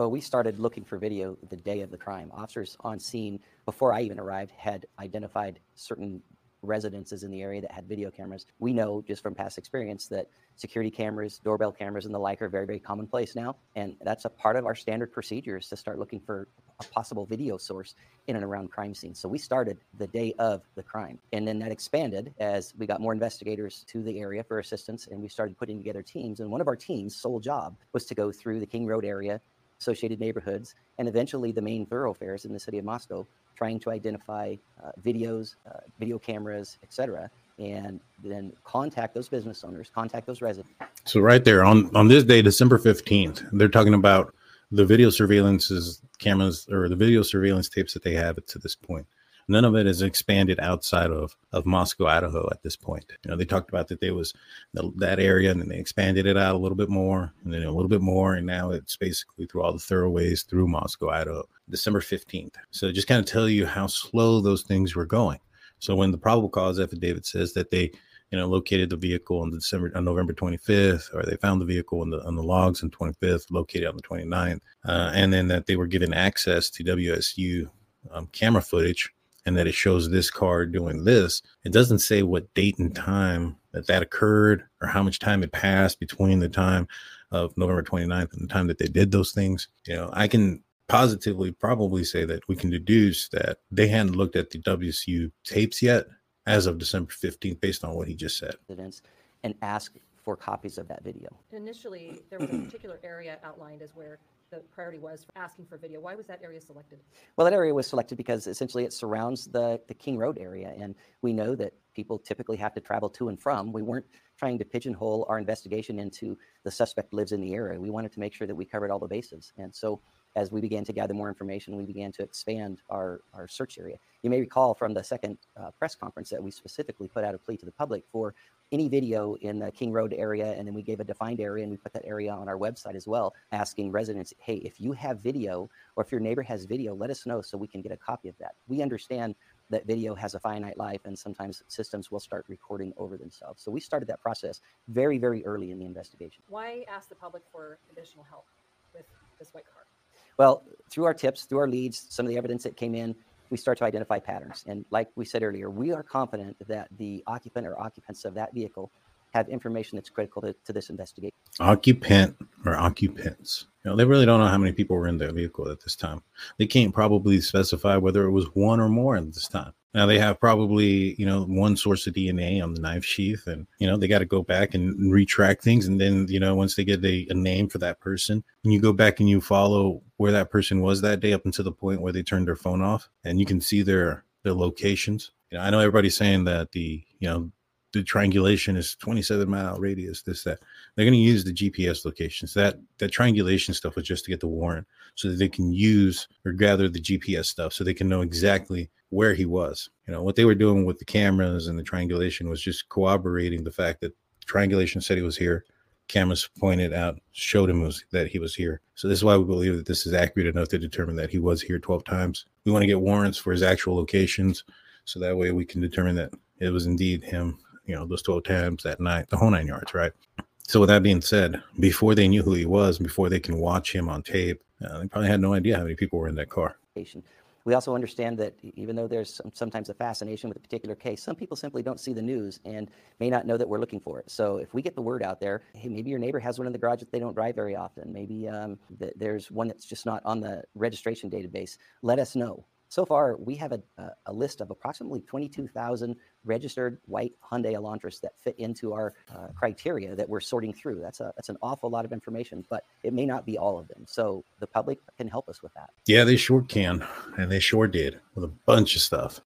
Well, 0.00 0.10
we 0.10 0.22
started 0.22 0.58
looking 0.58 0.82
for 0.82 0.96
video 0.96 1.36
the 1.50 1.56
day 1.56 1.82
of 1.82 1.90
the 1.90 1.98
crime. 1.98 2.30
Officers 2.32 2.74
on 2.80 2.98
scene, 2.98 3.38
before 3.66 3.92
I 3.92 4.00
even 4.00 4.18
arrived, 4.18 4.50
had 4.52 4.86
identified 4.98 5.60
certain 5.74 6.22
residences 6.62 7.22
in 7.22 7.30
the 7.30 7.42
area 7.42 7.60
that 7.60 7.70
had 7.70 7.86
video 7.86 8.10
cameras. 8.10 8.46
We 8.60 8.72
know 8.72 9.04
just 9.06 9.22
from 9.22 9.34
past 9.34 9.58
experience 9.58 10.06
that 10.06 10.28
security 10.56 10.90
cameras, 10.90 11.38
doorbell 11.44 11.72
cameras, 11.72 12.06
and 12.06 12.14
the 12.14 12.18
like 12.18 12.40
are 12.40 12.48
very, 12.48 12.64
very 12.64 12.78
commonplace 12.78 13.36
now. 13.36 13.56
And 13.76 13.94
that's 14.00 14.24
a 14.24 14.30
part 14.30 14.56
of 14.56 14.64
our 14.64 14.74
standard 14.74 15.12
procedures 15.12 15.68
to 15.68 15.76
start 15.76 15.98
looking 15.98 16.20
for 16.20 16.48
a 16.80 16.84
possible 16.84 17.26
video 17.26 17.58
source 17.58 17.94
in 18.26 18.36
and 18.36 18.44
around 18.44 18.70
crime 18.70 18.94
scenes. 18.94 19.20
So 19.20 19.28
we 19.28 19.36
started 19.36 19.76
the 19.98 20.06
day 20.06 20.32
of 20.38 20.62
the 20.76 20.82
crime. 20.82 21.18
And 21.34 21.46
then 21.46 21.58
that 21.58 21.72
expanded 21.72 22.32
as 22.38 22.72
we 22.78 22.86
got 22.86 23.02
more 23.02 23.12
investigators 23.12 23.84
to 23.88 24.02
the 24.02 24.18
area 24.18 24.44
for 24.44 24.60
assistance 24.60 25.08
and 25.08 25.20
we 25.20 25.28
started 25.28 25.58
putting 25.58 25.76
together 25.76 26.00
teams. 26.00 26.40
And 26.40 26.50
one 26.50 26.62
of 26.62 26.68
our 26.68 26.76
teams' 26.76 27.14
sole 27.14 27.38
job 27.38 27.76
was 27.92 28.06
to 28.06 28.14
go 28.14 28.32
through 28.32 28.60
the 28.60 28.66
King 28.66 28.86
Road 28.86 29.04
area 29.04 29.42
associated 29.80 30.20
neighborhoods, 30.20 30.74
and 30.98 31.08
eventually 31.08 31.52
the 31.52 31.62
main 31.62 31.86
thoroughfares 31.86 32.44
in 32.44 32.52
the 32.52 32.60
city 32.60 32.78
of 32.78 32.84
Moscow, 32.84 33.26
trying 33.56 33.80
to 33.80 33.90
identify 33.90 34.54
uh, 34.84 34.90
videos, 35.02 35.56
uh, 35.66 35.80
video 35.98 36.18
cameras, 36.18 36.78
etc., 36.82 37.30
and 37.58 38.00
then 38.24 38.52
contact 38.64 39.14
those 39.14 39.28
business 39.28 39.64
owners, 39.64 39.90
contact 39.94 40.26
those 40.26 40.40
residents. 40.40 40.72
So 41.04 41.20
right 41.20 41.44
there 41.44 41.64
on 41.64 41.94
on 41.94 42.08
this 42.08 42.24
day, 42.24 42.42
December 42.42 42.78
fifteenth, 42.78 43.42
they're 43.52 43.68
talking 43.68 43.94
about 43.94 44.34
the 44.70 44.84
video 44.84 45.10
surveillance 45.10 46.00
cameras 46.18 46.66
or 46.70 46.88
the 46.88 46.96
video 46.96 47.22
surveillance 47.22 47.68
tapes 47.68 47.92
that 47.94 48.02
they 48.02 48.14
have 48.14 48.36
to 48.46 48.58
this 48.58 48.76
point 48.76 49.06
none 49.48 49.64
of 49.64 49.74
it 49.74 49.86
has 49.86 50.02
expanded 50.02 50.58
outside 50.60 51.10
of 51.10 51.36
of 51.52 51.66
Moscow, 51.66 52.06
Idaho 52.06 52.48
at 52.50 52.62
this 52.62 52.76
point. 52.76 53.04
You 53.24 53.30
know, 53.30 53.36
they 53.36 53.44
talked 53.44 53.70
about 53.70 53.88
that 53.88 54.00
there 54.00 54.14
was 54.14 54.32
the, 54.74 54.90
that 54.96 55.20
area, 55.20 55.50
and 55.50 55.60
then 55.60 55.68
they 55.68 55.78
expanded 55.78 56.26
it 56.26 56.36
out 56.36 56.54
a 56.54 56.58
little 56.58 56.76
bit 56.76 56.88
more, 56.88 57.32
and 57.44 57.52
then 57.52 57.62
a 57.62 57.72
little 57.72 57.88
bit 57.88 58.02
more, 58.02 58.34
and 58.34 58.46
now 58.46 58.70
it's 58.70 58.96
basically 58.96 59.46
through 59.46 59.62
all 59.62 59.72
the 59.72 59.78
thoroughways 59.78 60.42
through 60.42 60.68
Moscow, 60.68 61.10
Idaho. 61.10 61.44
December 61.68 62.00
fifteenth. 62.00 62.56
So 62.70 62.90
just 62.92 63.06
kind 63.06 63.20
of 63.20 63.26
tell 63.26 63.48
you 63.48 63.66
how 63.66 63.86
slow 63.86 64.40
those 64.40 64.62
things 64.62 64.96
were 64.96 65.06
going. 65.06 65.38
So 65.80 65.96
when 65.96 66.10
the 66.12 66.18
probable 66.18 66.50
cause 66.50 66.78
affidavit 66.78 67.26
says 67.26 67.54
that 67.54 67.70
they, 67.70 67.90
you 68.30 68.38
know, 68.38 68.46
located 68.46 68.90
the 68.90 68.96
vehicle 68.96 69.40
on 69.40 69.50
December 69.50 69.90
on 69.94 70.04
November 70.04 70.32
25th, 70.32 71.12
or 71.14 71.24
they 71.24 71.36
found 71.36 71.60
the 71.60 71.64
vehicle 71.66 72.00
on 72.02 72.10
the 72.10 72.22
on 72.24 72.36
the 72.36 72.42
logs 72.42 72.82
on 72.82 72.90
25th, 72.90 73.50
located 73.50 73.86
on 73.86 73.96
the 73.96 74.02
29th, 74.02 74.60
uh, 74.84 75.10
and 75.14 75.32
then 75.32 75.48
that 75.48 75.66
they 75.66 75.76
were 75.76 75.86
given 75.86 76.14
access 76.14 76.70
to 76.70 76.84
WSU 76.84 77.68
um, 78.12 78.28
camera 78.28 78.62
footage, 78.62 79.10
and 79.46 79.56
that 79.56 79.66
it 79.66 79.74
shows 79.74 80.10
this 80.10 80.30
car 80.30 80.66
doing 80.66 81.04
this. 81.04 81.42
It 81.64 81.72
doesn't 81.72 82.00
say 82.00 82.22
what 82.22 82.52
date 82.54 82.78
and 82.78 82.94
time 82.94 83.56
that 83.72 83.86
that 83.86 84.02
occurred, 84.02 84.64
or 84.80 84.88
how 84.88 85.02
much 85.02 85.18
time 85.18 85.40
had 85.40 85.52
passed 85.52 86.00
between 86.00 86.40
the 86.40 86.48
time 86.48 86.88
of 87.30 87.56
November 87.56 87.82
29th 87.82 88.32
and 88.32 88.42
the 88.42 88.52
time 88.52 88.66
that 88.66 88.78
they 88.78 88.88
did 88.88 89.12
those 89.12 89.32
things. 89.32 89.68
You 89.86 89.94
know, 89.94 90.10
I 90.12 90.26
can 90.28 90.62
positively 90.88 91.52
probably 91.52 92.02
say 92.02 92.24
that 92.24 92.46
we 92.48 92.56
can 92.56 92.68
deduce 92.68 93.28
that 93.28 93.58
they 93.70 93.86
hadn't 93.86 94.16
looked 94.16 94.34
at 94.34 94.50
the 94.50 94.58
WSU 94.58 95.30
tapes 95.44 95.80
yet 95.80 96.06
as 96.46 96.66
of 96.66 96.78
December 96.78 97.12
15th, 97.12 97.60
based 97.60 97.84
on 97.84 97.94
what 97.94 98.08
he 98.08 98.14
just 98.14 98.38
said. 98.38 98.56
Evidence 98.68 99.02
and 99.44 99.54
ask 99.62 99.94
for 100.22 100.36
copies 100.36 100.78
of 100.78 100.88
that 100.88 101.02
video. 101.04 101.30
Initially, 101.52 102.20
there 102.28 102.38
was 102.38 102.50
a 102.50 102.58
particular 102.58 102.98
area 103.02 103.38
outlined 103.44 103.82
as 103.82 103.94
where 103.94 104.18
the 104.50 104.58
priority 104.72 104.98
was 104.98 105.24
for 105.24 105.40
asking 105.40 105.66
for 105.66 105.76
video. 105.76 106.00
Why 106.00 106.14
was 106.14 106.26
that 106.26 106.40
area 106.42 106.60
selected? 106.60 106.98
Well, 107.36 107.44
that 107.44 107.54
area 107.54 107.72
was 107.72 107.86
selected 107.86 108.16
because 108.16 108.46
essentially 108.46 108.84
it 108.84 108.92
surrounds 108.92 109.46
the, 109.46 109.80
the 109.86 109.94
King 109.94 110.18
Road 110.18 110.38
area. 110.38 110.74
And 110.78 110.94
we 111.22 111.32
know 111.32 111.54
that 111.54 111.72
people 111.94 112.18
typically 112.18 112.56
have 112.56 112.74
to 112.74 112.80
travel 112.80 113.08
to 113.10 113.28
and 113.28 113.40
from. 113.40 113.72
We 113.72 113.82
weren't 113.82 114.06
trying 114.38 114.58
to 114.58 114.64
pigeonhole 114.64 115.26
our 115.28 115.38
investigation 115.38 115.98
into 115.98 116.36
the 116.64 116.70
suspect 116.70 117.12
lives 117.12 117.32
in 117.32 117.40
the 117.40 117.54
area. 117.54 117.78
We 117.78 117.90
wanted 117.90 118.12
to 118.12 118.20
make 118.20 118.34
sure 118.34 118.46
that 118.46 118.54
we 118.54 118.64
covered 118.64 118.90
all 118.90 118.98
the 118.98 119.08
bases. 119.08 119.52
And 119.56 119.74
so 119.74 120.00
as 120.36 120.50
we 120.50 120.60
began 120.60 120.84
to 120.84 120.92
gather 120.92 121.14
more 121.14 121.28
information, 121.28 121.76
we 121.76 121.84
began 121.84 122.12
to 122.12 122.22
expand 122.22 122.82
our, 122.88 123.20
our 123.34 123.46
search 123.46 123.78
area. 123.78 123.96
You 124.22 124.30
may 124.30 124.40
recall 124.40 124.74
from 124.74 124.94
the 124.94 125.02
second 125.02 125.38
uh, 125.56 125.70
press 125.78 125.94
conference 125.94 126.30
that 126.30 126.42
we 126.42 126.50
specifically 126.50 127.08
put 127.08 127.24
out 127.24 127.34
a 127.34 127.38
plea 127.38 127.56
to 127.58 127.66
the 127.66 127.72
public 127.72 128.04
for 128.10 128.34
any 128.72 128.88
video 128.88 129.34
in 129.40 129.58
the 129.58 129.70
King 129.72 129.92
Road 129.92 130.14
area, 130.16 130.52
and 130.52 130.66
then 130.66 130.74
we 130.74 130.82
gave 130.82 131.00
a 131.00 131.04
defined 131.04 131.40
area 131.40 131.62
and 131.62 131.70
we 131.70 131.76
put 131.76 131.92
that 131.92 132.04
area 132.04 132.32
on 132.32 132.48
our 132.48 132.56
website 132.56 132.94
as 132.94 133.06
well, 133.06 133.34
asking 133.52 133.90
residents, 133.90 134.32
hey, 134.38 134.56
if 134.56 134.80
you 134.80 134.92
have 134.92 135.20
video 135.20 135.68
or 135.96 136.04
if 136.04 136.12
your 136.12 136.20
neighbor 136.20 136.42
has 136.42 136.64
video, 136.64 136.94
let 136.94 137.10
us 137.10 137.26
know 137.26 137.40
so 137.40 137.58
we 137.58 137.66
can 137.66 137.82
get 137.82 137.92
a 137.92 137.96
copy 137.96 138.28
of 138.28 138.36
that. 138.38 138.54
We 138.68 138.82
understand 138.82 139.34
that 139.70 139.86
video 139.86 140.14
has 140.14 140.34
a 140.34 140.40
finite 140.40 140.78
life 140.78 141.00
and 141.04 141.18
sometimes 141.18 141.62
systems 141.68 142.10
will 142.10 142.20
start 142.20 142.44
recording 142.48 142.92
over 142.96 143.16
themselves. 143.16 143.62
So 143.62 143.70
we 143.70 143.80
started 143.80 144.08
that 144.08 144.20
process 144.20 144.60
very, 144.88 145.18
very 145.18 145.44
early 145.44 145.70
in 145.70 145.78
the 145.78 145.86
investigation. 145.86 146.42
Why 146.48 146.84
ask 146.88 147.08
the 147.08 147.14
public 147.14 147.42
for 147.50 147.78
additional 147.90 148.24
help 148.24 148.46
with 148.94 149.06
this 149.38 149.52
white 149.52 149.64
car? 149.64 149.84
Well, 150.38 150.64
through 150.90 151.04
our 151.04 151.14
tips, 151.14 151.44
through 151.44 151.58
our 151.58 151.68
leads, 151.68 152.06
some 152.08 152.24
of 152.24 152.30
the 152.30 152.38
evidence 152.38 152.62
that 152.62 152.76
came 152.76 152.94
in, 152.94 153.14
we 153.50 153.56
start 153.56 153.78
to 153.78 153.84
identify 153.84 154.18
patterns. 154.18 154.64
And 154.66 154.84
like 154.90 155.08
we 155.16 155.24
said 155.24 155.42
earlier, 155.42 155.68
we 155.70 155.92
are 155.92 156.02
confident 156.02 156.56
that 156.68 156.88
the 156.96 157.22
occupant 157.26 157.66
or 157.66 157.78
occupants 157.78 158.24
of 158.24 158.34
that 158.34 158.54
vehicle 158.54 158.90
have 159.34 159.48
information 159.48 159.96
that's 159.96 160.10
critical 160.10 160.42
to, 160.42 160.54
to 160.64 160.72
this 160.72 160.90
investigation. 160.90 161.34
Occupant 161.60 162.36
or 162.64 162.76
occupants. 162.76 163.66
You 163.84 163.90
know, 163.90 163.96
they 163.96 164.04
really 164.04 164.26
don't 164.26 164.40
know 164.40 164.46
how 164.46 164.58
many 164.58 164.72
people 164.72 164.96
were 164.96 165.06
in 165.06 165.18
their 165.18 165.32
vehicle 165.32 165.68
at 165.68 165.80
this 165.80 165.96
time. 165.96 166.22
They 166.58 166.66
can't 166.66 166.94
probably 166.94 167.40
specify 167.40 167.96
whether 167.96 168.24
it 168.24 168.32
was 168.32 168.46
one 168.54 168.80
or 168.80 168.88
more 168.88 169.16
at 169.16 169.26
this 169.26 169.48
time. 169.48 169.72
Now 169.92 170.06
they 170.06 170.18
have 170.18 170.38
probably, 170.38 171.14
you 171.18 171.26
know, 171.26 171.42
one 171.44 171.76
source 171.76 172.06
of 172.06 172.14
DNA 172.14 172.62
on 172.62 172.74
the 172.74 172.80
knife 172.80 173.04
sheath, 173.04 173.46
and 173.46 173.66
you 173.78 173.86
know 173.86 173.96
they 173.96 174.06
got 174.06 174.20
to 174.20 174.24
go 174.24 174.42
back 174.42 174.74
and 174.74 175.12
retract 175.12 175.62
things. 175.62 175.86
And 175.86 176.00
then, 176.00 176.26
you 176.28 176.38
know, 176.38 176.54
once 176.54 176.76
they 176.76 176.84
get 176.84 177.04
a, 177.04 177.26
a 177.28 177.34
name 177.34 177.68
for 177.68 177.78
that 177.78 178.00
person, 178.00 178.44
and 178.62 178.72
you 178.72 178.80
go 178.80 178.92
back 178.92 179.18
and 179.18 179.28
you 179.28 179.40
follow 179.40 180.02
where 180.16 180.32
that 180.32 180.50
person 180.50 180.80
was 180.80 181.00
that 181.00 181.20
day 181.20 181.32
up 181.32 181.44
until 181.44 181.64
the 181.64 181.72
point 181.72 182.02
where 182.02 182.12
they 182.12 182.22
turned 182.22 182.46
their 182.46 182.56
phone 182.56 182.82
off, 182.82 183.08
and 183.24 183.40
you 183.40 183.46
can 183.46 183.60
see 183.60 183.82
their 183.82 184.24
their 184.44 184.54
locations. 184.54 185.32
You 185.50 185.58
know, 185.58 185.64
I 185.64 185.70
know 185.70 185.80
everybody's 185.80 186.16
saying 186.16 186.44
that 186.44 186.70
the, 186.70 187.02
you 187.18 187.28
know, 187.28 187.50
the 187.92 188.04
triangulation 188.04 188.76
is 188.76 188.94
27 188.96 189.50
mile 189.50 189.76
radius 189.78 190.22
this 190.22 190.44
that 190.44 190.60
they're 190.94 191.04
going 191.04 191.12
to 191.12 191.18
use 191.18 191.42
the 191.42 191.52
gps 191.52 192.04
locations 192.04 192.54
that 192.54 192.76
that 192.98 193.10
triangulation 193.10 193.74
stuff 193.74 193.96
was 193.96 194.06
just 194.06 194.24
to 194.24 194.30
get 194.30 194.38
the 194.38 194.46
warrant 194.46 194.86
so 195.16 195.28
that 195.28 195.38
they 195.38 195.48
can 195.48 195.72
use 195.72 196.28
or 196.44 196.52
gather 196.52 196.88
the 196.88 197.00
gps 197.00 197.46
stuff 197.46 197.72
so 197.72 197.82
they 197.82 197.94
can 197.94 198.08
know 198.08 198.20
exactly 198.20 198.88
where 199.10 199.34
he 199.34 199.44
was 199.44 199.90
you 200.06 200.12
know 200.12 200.22
what 200.22 200.36
they 200.36 200.44
were 200.44 200.54
doing 200.54 200.84
with 200.84 200.98
the 200.98 201.04
cameras 201.04 201.66
and 201.66 201.78
the 201.78 201.82
triangulation 201.82 202.48
was 202.48 202.60
just 202.62 202.88
corroborating 202.88 203.62
the 203.62 203.70
fact 203.70 204.00
that 204.00 204.14
triangulation 204.44 205.00
said 205.00 205.16
he 205.16 205.22
was 205.22 205.36
here 205.36 205.64
cameras 206.08 206.48
pointed 206.58 206.92
out 206.92 207.20
showed 207.30 207.70
him 207.70 207.82
was, 207.82 208.04
that 208.10 208.26
he 208.26 208.38
was 208.38 208.54
here 208.54 208.80
so 208.94 209.06
this 209.08 209.18
is 209.18 209.24
why 209.24 209.36
we 209.36 209.44
believe 209.44 209.76
that 209.76 209.86
this 209.86 210.06
is 210.06 210.14
accurate 210.14 210.48
enough 210.48 210.68
to 210.68 210.78
determine 210.78 211.16
that 211.16 211.30
he 211.30 211.38
was 211.38 211.62
here 211.62 211.78
12 211.78 212.04
times 212.04 212.46
we 212.64 212.72
want 212.72 212.82
to 212.82 212.88
get 212.88 213.00
warrants 213.00 213.38
for 213.38 213.52
his 213.52 213.62
actual 213.62 213.94
locations 213.94 214.64
so 215.04 215.20
that 215.20 215.36
way 215.36 215.50
we 215.52 215.64
can 215.64 215.80
determine 215.80 216.16
that 216.16 216.32
it 216.58 216.70
was 216.70 216.86
indeed 216.86 217.22
him 217.22 217.58
you 217.90 217.96
know, 217.96 218.06
those 218.06 218.22
12 218.22 218.44
times 218.44 218.82
that 218.84 219.00
night, 219.00 219.28
the 219.28 219.36
whole 219.36 219.50
nine 219.50 219.66
yards, 219.66 219.92
right? 219.94 220.12
So, 220.62 220.78
with 220.78 220.88
that 220.88 221.02
being 221.02 221.20
said, 221.20 221.60
before 221.80 222.14
they 222.14 222.28
knew 222.28 222.42
who 222.42 222.54
he 222.54 222.64
was, 222.64 222.98
before 222.98 223.28
they 223.28 223.40
can 223.40 223.58
watch 223.58 223.92
him 223.92 224.08
on 224.08 224.22
tape, 224.22 224.62
uh, 224.84 225.00
they 225.00 225.08
probably 225.08 225.28
had 225.28 225.40
no 225.40 225.54
idea 225.54 225.76
how 225.76 225.82
many 225.82 225.96
people 225.96 226.20
were 226.20 226.28
in 226.28 226.36
that 226.36 226.48
car. 226.48 226.76
We 227.70 227.74
also 227.74 227.94
understand 227.94 228.36
that 228.40 228.54
even 228.64 228.96
though 228.96 229.06
there's 229.06 229.32
some, 229.32 229.52
sometimes 229.54 229.90
a 229.90 229.94
fascination 229.94 230.50
with 230.50 230.56
a 230.56 230.60
particular 230.60 230.96
case, 230.96 231.22
some 231.22 231.36
people 231.36 231.56
simply 231.56 231.84
don't 231.84 232.00
see 232.00 232.12
the 232.12 232.20
news 232.20 232.58
and 232.64 232.90
may 233.20 233.30
not 233.30 233.46
know 233.46 233.56
that 233.56 233.68
we're 233.68 233.78
looking 233.78 234.00
for 234.00 234.18
it. 234.18 234.28
So 234.28 234.56
if 234.56 234.74
we 234.74 234.82
get 234.82 234.96
the 234.96 235.02
word 235.02 235.22
out 235.22 235.38
there, 235.38 235.62
hey, 235.76 235.88
maybe 235.88 236.10
your 236.10 236.18
neighbor 236.18 236.40
has 236.40 236.58
one 236.58 236.66
in 236.66 236.72
the 236.72 236.80
garage 236.80 236.98
that 236.98 237.12
they 237.12 237.20
don't 237.20 237.32
drive 237.32 237.54
very 237.54 237.76
often. 237.76 238.12
Maybe 238.12 238.48
um, 238.48 238.76
th- 238.98 239.12
there's 239.14 239.52
one 239.52 239.68
that's 239.68 239.84
just 239.84 240.04
not 240.04 240.20
on 240.24 240.40
the 240.40 240.64
registration 240.74 241.30
database. 241.30 241.78
Let 242.02 242.18
us 242.18 242.34
know. 242.34 242.66
So 242.88 243.06
far, 243.06 243.36
we 243.36 243.54
have 243.54 243.70
a, 243.70 243.80
a 244.26 244.32
list 244.32 244.60
of 244.60 244.72
approximately 244.72 245.20
22,000 245.20 246.16
registered 246.44 246.98
white 247.06 247.32
Hyundai 247.50 247.74
Elantras 247.74 248.20
that 248.20 248.32
fit 248.38 248.58
into 248.58 248.92
our 248.92 249.14
uh, 249.34 249.48
criteria 249.54 250.14
that 250.14 250.28
we're 250.28 250.40
sorting 250.40 250.72
through. 250.72 251.00
That's 251.00 251.20
a 251.20 251.32
that's 251.36 251.48
an 251.48 251.56
awful 251.62 251.90
lot 251.90 252.04
of 252.04 252.12
information, 252.12 252.64
but 252.68 252.84
it 253.02 253.12
may 253.12 253.26
not 253.26 253.46
be 253.46 253.58
all 253.58 253.78
of 253.78 253.88
them. 253.88 254.04
So 254.06 254.44
the 254.58 254.66
public 254.66 254.98
can 255.16 255.28
help 255.28 255.48
us 255.48 255.62
with 255.62 255.72
that. 255.74 255.90
Yeah, 256.06 256.24
they 256.24 256.36
sure 256.36 256.62
can, 256.62 257.06
and 257.36 257.50
they 257.50 257.60
sure 257.60 257.86
did 257.86 258.20
with 258.34 258.44
a 258.44 258.52
bunch 258.66 258.96
of 258.96 259.02
stuff. 259.02 259.38